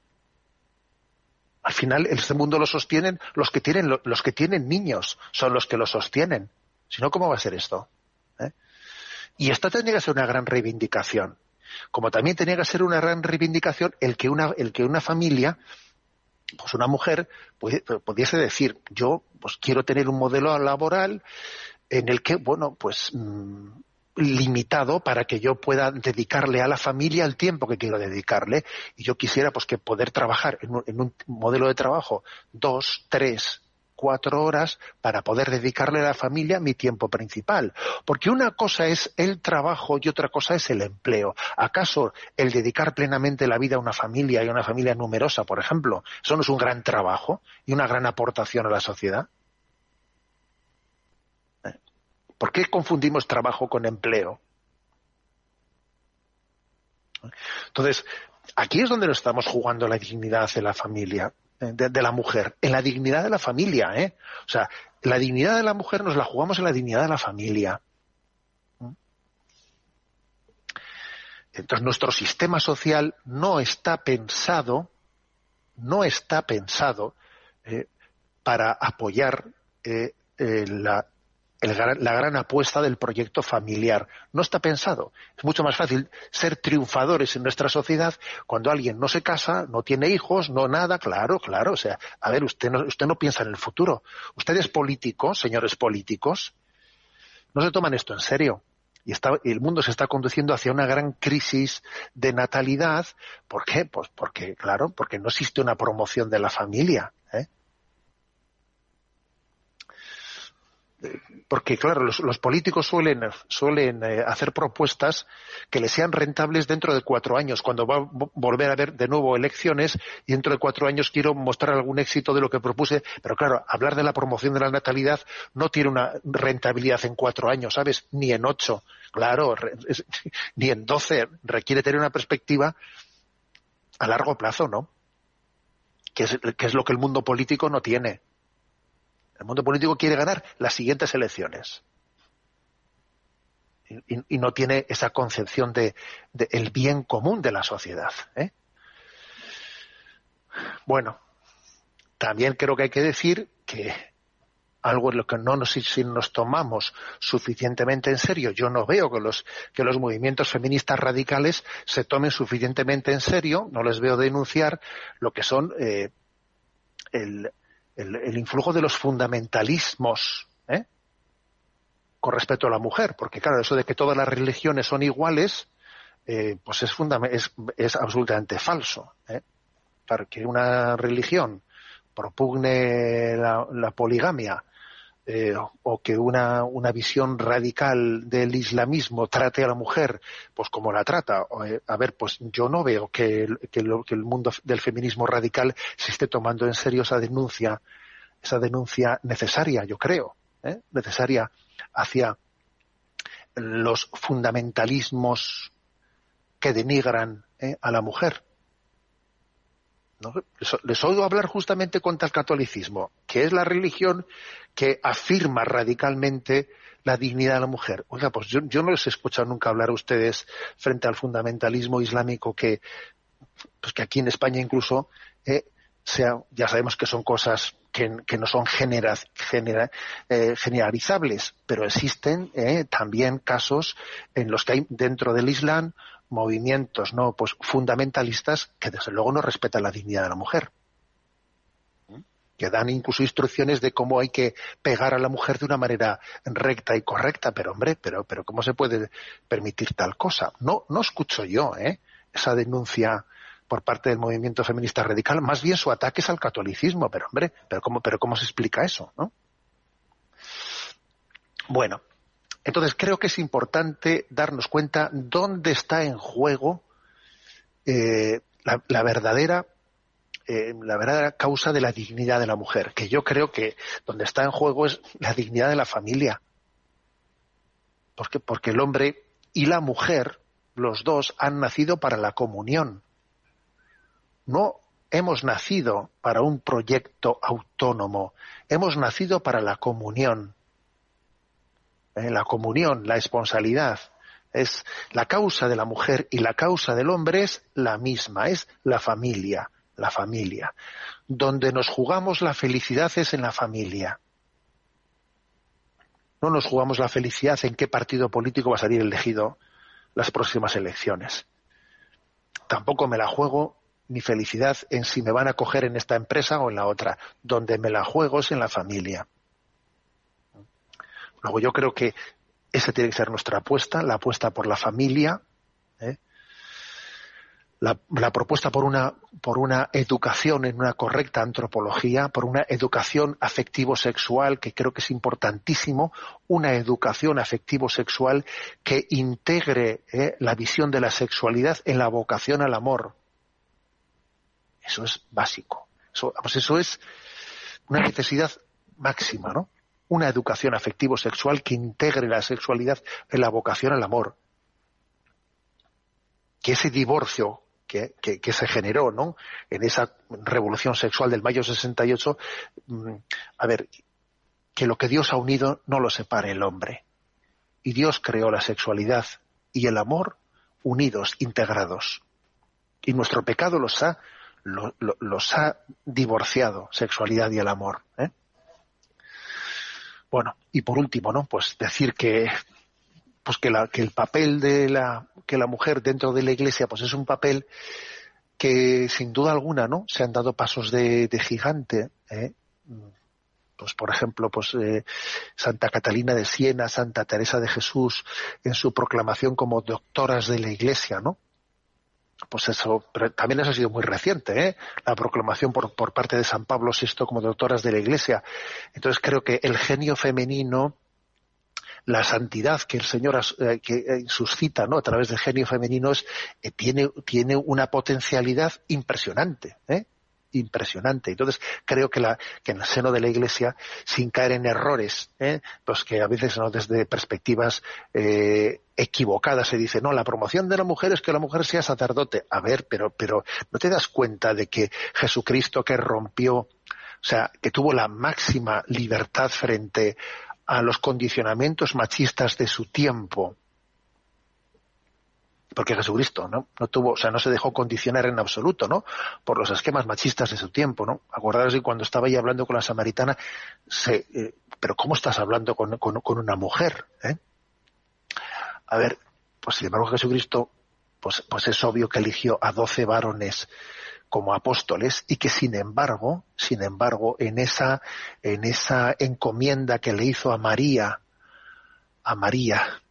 [1.62, 5.68] Al final, este mundo lo sostienen los que tienen, los que tienen niños, son los
[5.68, 6.50] que lo sostienen.
[6.88, 7.89] Si no, ¿cómo va a ser esto?
[8.39, 8.52] ¿Eh?
[9.38, 11.38] Y esto tendría que ser una gran reivindicación.
[11.91, 15.58] Como también tenía que ser una gran reivindicación el que una, el que una familia,
[16.58, 17.28] pues una mujer,
[17.58, 21.24] pudiese decir, yo pues quiero tener un modelo laboral
[21.89, 23.70] en el que, bueno, pues mm,
[24.16, 28.63] limitado para que yo pueda dedicarle a la familia el tiempo que quiero dedicarle
[28.95, 33.05] y yo quisiera pues que poder trabajar en un, en un modelo de trabajo dos,
[33.09, 33.61] tres,
[33.95, 37.74] cuatro horas para poder dedicarle a la familia mi tiempo principal.
[38.05, 41.36] Porque una cosa es el trabajo y otra cosa es el empleo.
[41.57, 45.59] ¿Acaso el dedicar plenamente la vida a una familia y a una familia numerosa, por
[45.59, 49.28] ejemplo, eso no es un gran trabajo y una gran aportación a la sociedad?
[52.38, 54.39] ¿Por qué confundimos trabajo con empleo?
[57.67, 58.05] Entonces,
[58.55, 61.33] aquí es donde nos estamos jugando la dignidad de la familia.
[61.59, 64.17] Eh, de, la mujer, en la dignidad de la familia, ¿eh?
[64.45, 64.69] O sea,
[65.03, 67.81] la dignidad de la mujer nos la jugamos en la dignidad de la familia.
[71.53, 74.89] Entonces nuestro sistema social no está pensado,
[75.77, 77.15] no está pensado
[77.63, 77.88] eh,
[78.43, 79.45] para apoyar
[79.81, 81.07] eh, la,
[81.68, 84.07] la gran apuesta del proyecto familiar.
[84.34, 85.11] No está pensado.
[85.38, 88.13] Es mucho más fácil ser triunfadores en nuestra sociedad
[88.45, 90.99] cuando alguien no se casa, no tiene hijos, no nada.
[90.99, 91.74] Claro, claro.
[91.74, 94.03] O sea, a ver, usted no, usted no piensa en el futuro.
[94.36, 96.53] Ustedes políticos, señores políticos,
[97.53, 98.61] no se toman esto en serio.
[99.05, 101.84] Y está, el mundo se está conduciendo hacia una gran crisis
[102.16, 103.05] de natalidad.
[103.47, 103.86] ¿Por qué?
[103.86, 107.13] Pues porque, claro, porque no existe una promoción de la familia.
[107.32, 107.47] ¿eh?
[111.47, 115.28] Porque claro, los, políticos suelen, suelen eh, hacer propuestas
[115.70, 119.08] que les sean rentables dentro de cuatro años, cuando va a volver a haber de
[119.08, 123.03] nuevo elecciones y dentro de cuatro años quiero mostrar algún éxito de lo que propuse,
[123.22, 125.20] pero claro, hablar de la promoción de la natalidad
[125.53, 128.08] no tiene una rentabilidad en cuatro años, ¿sabes?
[128.12, 129.56] Ni en ocho, claro,
[130.56, 132.76] ni en doce, requiere tener una perspectiva
[133.99, 134.89] a largo plazo, ¿no?
[136.14, 138.22] que es lo que el mundo político no tiene.
[139.39, 141.83] El mundo político quiere ganar las siguientes elecciones.
[144.07, 145.93] Y, no tiene esa concepción de,
[146.49, 148.11] el bien común de la sociedad.
[148.36, 148.51] ¿eh?
[150.88, 151.19] Bueno,
[152.17, 153.93] también creo que hay que decir que
[154.81, 158.51] algo en lo que no nos, tomamos suficientemente en serio.
[158.51, 163.67] Yo no veo que los, que los movimientos feministas radicales se tomen suficientemente en serio,
[163.71, 164.79] no les veo denunciar
[165.19, 166.11] lo que son eh,
[167.11, 167.51] el,
[167.96, 170.86] el, influjo de los fundamentalismos ¿eh?
[172.20, 175.68] con respecto a la mujer, porque claro, eso de que todas las religiones son iguales,
[176.28, 176.91] eh, pues es,
[177.32, 179.14] es, es, absolutamente falso.
[179.28, 179.41] ¿eh?
[180.08, 181.62] Para que una religión
[182.14, 184.64] propugne la, poligamia
[185.28, 190.21] eh, o que una, una, visión radical del islamismo trate a la mujer
[190.53, 191.47] pues como la trata.
[191.88, 196.28] a ver, pues yo no veo que, que, el mundo del feminismo radical se esté
[196.28, 197.82] tomando en serio esa denuncia,
[198.41, 200.82] esa denuncia necesaria, yo creo, ¿eh?
[200.91, 201.49] necesaria
[201.93, 202.38] hacia
[203.55, 205.71] los fundamentalismos
[206.59, 207.78] que denigran ¿eh?
[207.82, 208.43] a la mujer.
[210.84, 214.26] Les, oigo hablar justamente contra el catolicismo, que es la religión
[214.74, 216.70] que afirma radicalmente
[217.03, 218.05] la dignidad de la mujer.
[218.07, 220.47] Oiga, pues yo, no les he escuchado nunca hablar a ustedes
[220.78, 222.82] frente al fundamentalismo islámico que,
[223.80, 225.09] pues que aquí en España incluso
[225.45, 225.66] eh,
[226.05, 228.66] sea, ya sabemos que son cosas que, no son
[230.30, 233.95] eh, generalizables, pero existen eh, también casos
[234.36, 235.93] en los que hay dentro del Islam
[236.30, 240.71] movimientos no pues fundamentalistas que desde luego no respetan la dignidad de la mujer
[242.57, 246.19] que dan incluso instrucciones de cómo hay que pegar a la mujer de una manera
[246.45, 249.09] recta y correcta, pero hombre, pero, pero ¿cómo se puede
[249.47, 250.53] permitir tal cosa?
[250.59, 251.99] No, no escucho yo, ¿eh?
[252.34, 253.26] esa denuncia
[253.67, 257.51] por parte del movimiento feminista radical, más bien su ataque es al catolicismo, pero hombre,
[257.67, 259.32] pero cómo, pero cómo se explica eso, ¿no?
[261.67, 262.01] Bueno,
[262.66, 266.82] Entonces creo que es importante darnos cuenta dónde está en juego
[267.86, 269.68] eh, la, verdadera
[270.47, 274.24] eh, la verdadera causa de la dignidad de la mujer, que yo creo que donde
[274.24, 276.41] está en juego es la dignidad de la familia.
[278.16, 280.39] Porque, porque el hombre y la mujer,
[280.74, 283.03] los dos, han nacido para la comunión.
[284.47, 284.78] No
[285.11, 288.34] hemos nacido para un proyecto autónomo,
[288.70, 290.55] hemos nacido para la comunión.
[292.16, 292.30] ¿Eh?
[292.30, 293.99] la comunión, la esponsalidad.
[294.51, 298.68] Es la causa de la mujer y la causa del hombre es la misma, es
[298.84, 300.74] la familia, la familia.
[301.28, 304.20] Donde nos jugamos la felicidad es en la familia.
[306.41, 309.57] No nos jugamos la felicidad en qué partido político va a salir elegido
[310.13, 311.47] las próximas elecciones.
[312.68, 316.59] Tampoco me la juego mi felicidad en si me van a coger en esta empresa
[316.59, 317.18] o en la otra.
[317.43, 319.28] Donde me la juego es en la familia.
[321.46, 322.16] Luego yo creo que
[322.72, 325.39] esa tiene que ser nuestra apuesta, la apuesta por la familia,
[326.00, 326.18] ¿eh?
[327.80, 334.60] la, propuesta por una, por una educación en una correcta antropología, por una educación afectivo-sexual,
[334.60, 336.12] que creo que es importantísimo,
[336.48, 338.43] una educación afectivo-sexual
[338.84, 340.36] que integre ¿eh?
[340.39, 343.14] la visión de la sexualidad en la vocación al amor.
[344.82, 345.88] Eso es básico.
[346.12, 347.00] Eso, eso es
[347.88, 348.52] una necesidad
[348.98, 349.70] máxima, ¿no?
[350.08, 354.36] Una educación afectivo-sexual que integre la sexualidad en la vocación al amor.
[356.62, 359.36] Que ese divorcio que, que, se generó ¿no?
[359.70, 362.38] en esa revolución sexual del mayo 68,
[362.88, 363.14] mm,
[363.58, 363.89] a ver,
[364.74, 367.06] que lo que Dios ha unido no lo separe el hombre.
[367.84, 369.26] Y Dios creó la sexualidad
[369.72, 370.38] y el amor
[370.86, 372.22] unidos, integrados.
[373.01, 374.20] Y nuestro pecado los ha,
[374.64, 378.03] los ha divorciado, sexualidad y el amor.
[378.18, 378.30] ¿eh?
[380.32, 381.45] Bueno, y por último, ¿no?
[381.45, 382.47] Pues decir que
[383.45, 386.88] pues que, la, que el papel de la que la mujer dentro de la iglesia
[386.88, 387.67] pues es un papel
[388.57, 392.53] que sin duda alguna no se han dado pasos de, gigante ¿eh?
[393.78, 395.05] pues por ejemplo pues eh,
[395.55, 398.26] Santa Catalina de Siena Santa Teresa de Jesús
[398.63, 401.38] en su proclamación como doctoras de la iglesia no
[402.49, 404.77] pues eso, pero también eso ha sido muy reciente, ¿eh?
[405.05, 408.43] la proclamación por, por parte de San Pablo VI como doctoras de la Iglesia.
[408.93, 410.97] Entonces creo que el genio femenino,
[412.05, 414.97] la santidad que el Señor eh, que eh, suscita ¿no?
[414.97, 419.77] a través del genio femenino eh, tiene, tiene una potencialidad impresionante.
[419.88, 420.05] ¿eh?
[420.56, 421.32] Impresionante.
[421.32, 425.62] Entonces, creo que, en el seno de la Iglesia, sin caer en errores, ¿eh?
[425.84, 426.70] pues que a veces ¿no?
[426.70, 427.84] desde perspectivas
[428.14, 431.82] eh, equivocadas se dice, no, la promoción de la mujer es que la mujer sea
[431.82, 432.45] sacerdote.
[432.49, 436.70] A ver, pero, pero ¿no te das cuenta de que Jesucristo que rompió, o
[437.22, 440.18] sea, que tuvo la máxima libertad frente
[440.66, 443.58] a los condicionamientos machistas de su tiempo,
[445.76, 446.69] porque Jesucristo ¿no?
[446.80, 449.03] no tuvo, o sea, no se dejó condicionar en absoluto, ¿no?
[449.43, 451.21] Por los esquemas machistas de su tiempo, ¿no?
[451.32, 453.38] Acordaros de cuando estaba ahí hablando con la samaritana,
[453.88, 457.05] se, eh, pero ¿cómo estás hablando con, con, una mujer?
[457.23, 457.36] Eh?
[458.88, 459.19] A ver,
[459.59, 460.71] pues sin embargo Jesucristo,
[461.19, 463.67] pues, pues es obvio que eligió a doce varones
[464.30, 468.01] como apóstoles y que sin embargo, sin embargo, en esa,
[468.41, 471.19] en esa encomienda que le hizo a María,
[472.23, 473.01] a María,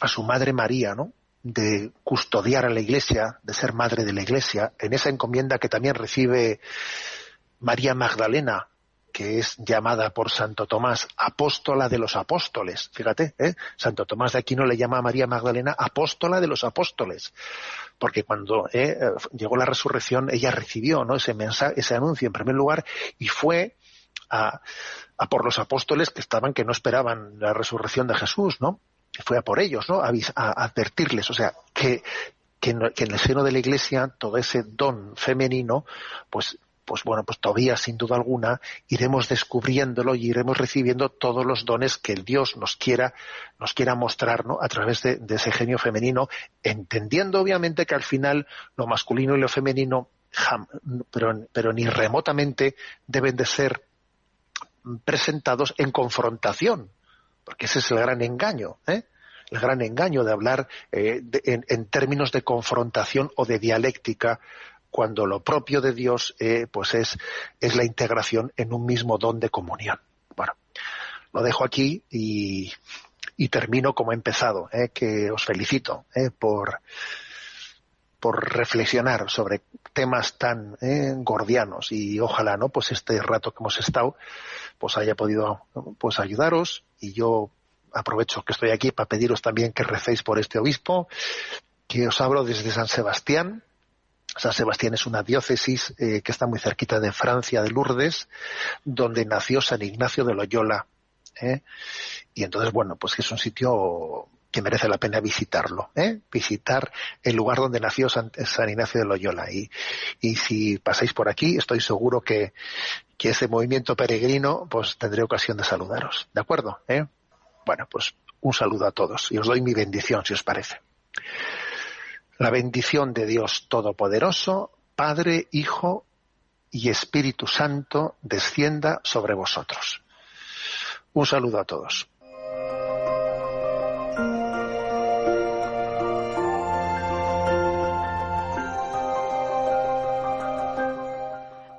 [0.00, 1.12] a su madre María, ¿no?
[1.42, 5.68] De custodiar a la Iglesia, de ser madre de la Iglesia, en esa encomienda que
[5.68, 6.60] también recibe
[7.58, 8.68] María Magdalena,
[9.12, 12.90] que es llamada por Santo Tomás apóstola de los apóstoles.
[12.92, 13.54] Fíjate, ¿eh?
[13.76, 17.34] Santo Tomás de Aquino le llama a María Magdalena apóstola de los apóstoles,
[17.98, 18.98] porque cuando ¿eh?
[19.32, 21.16] llegó la resurrección ella recibió ¿no?
[21.16, 22.84] ese mensaje, ese anuncio en primer lugar
[23.18, 23.76] y fue
[24.30, 24.62] a,
[25.18, 28.80] a por los apóstoles que estaban que no esperaban la resurrección de Jesús, ¿no?
[29.24, 30.00] Fue a por ellos, ¿no?
[30.00, 30.10] A,
[30.64, 32.02] advertirles, o sea, que,
[32.60, 35.84] que, en, el seno de la Iglesia todo ese don femenino,
[36.30, 41.64] pues pues bueno, pues todavía sin duda alguna iremos descubriéndolo y iremos recibiendo todos los
[41.64, 43.14] dones que el Dios nos quiera,
[43.58, 44.58] nos quiera mostrar, ¿no?
[44.60, 46.28] A través de, ese genio femenino,
[46.62, 48.46] entendiendo obviamente que al final
[48.76, 50.08] lo masculino y lo femenino,
[51.10, 52.74] pero, pero ni remotamente
[53.06, 53.84] deben de ser
[55.04, 56.90] presentados en confrontación,
[57.44, 59.04] porque ese es el gran engaño, ¿eh?
[59.50, 64.40] el gran engaño de hablar eh, en, términos de confrontación o de dialéctica
[64.90, 67.18] cuando lo propio de Dios eh, pues es,
[67.60, 70.00] es la integración en un mismo don de comunión.
[70.36, 70.54] Bueno,
[71.32, 72.72] lo dejo aquí y,
[73.36, 74.88] y termino como he empezado, ¿eh?
[74.92, 76.06] que os felicito
[76.38, 76.80] por,
[78.22, 79.62] por reflexionar sobre
[79.92, 80.76] temas tan
[81.24, 84.14] gordianos y ojalá no pues este rato que hemos estado
[84.78, 85.62] pues haya podido
[85.98, 87.50] pues ayudaros y yo
[87.92, 91.08] aprovecho que estoy aquí para pediros también que recéis por este obispo,
[91.88, 93.64] que os hablo desde San Sebastián.
[94.36, 98.28] San Sebastián es una diócesis eh, que está muy cerquita de Francia, de Lourdes,
[98.84, 100.86] donde nació San Ignacio de Loyola.
[101.40, 101.62] ¿eh?
[102.34, 106.20] Y entonces, bueno, pues que es un sitio que merece la pena visitarlo, ¿eh?
[106.30, 106.92] visitar
[107.22, 108.30] el lugar donde nació San,
[108.68, 109.50] Ignacio de Loyola.
[109.50, 109.70] Y,
[110.20, 112.52] y, si pasáis por aquí, estoy seguro que,
[113.16, 116.28] que ese movimiento peregrino, pues tendré ocasión de saludaros.
[116.34, 116.80] ¿De acuerdo?
[116.86, 117.06] ¿Eh?
[117.64, 120.80] Bueno, pues un saludo a todos y os doy mi bendición, si os parece.
[122.38, 126.04] La bendición de Dios Todopoderoso, Padre, Hijo
[126.70, 130.02] y Espíritu Santo, descienda sobre vosotros.
[131.14, 132.08] Un saludo a todos.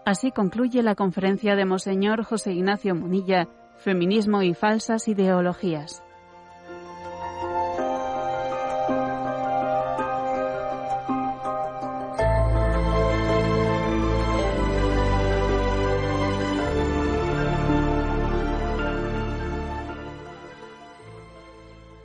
[0.06, 3.48] Así concluye la conferencia de Monseñor José Ignacio Munilla,
[3.78, 6.04] Feminismo y falsas ideologías.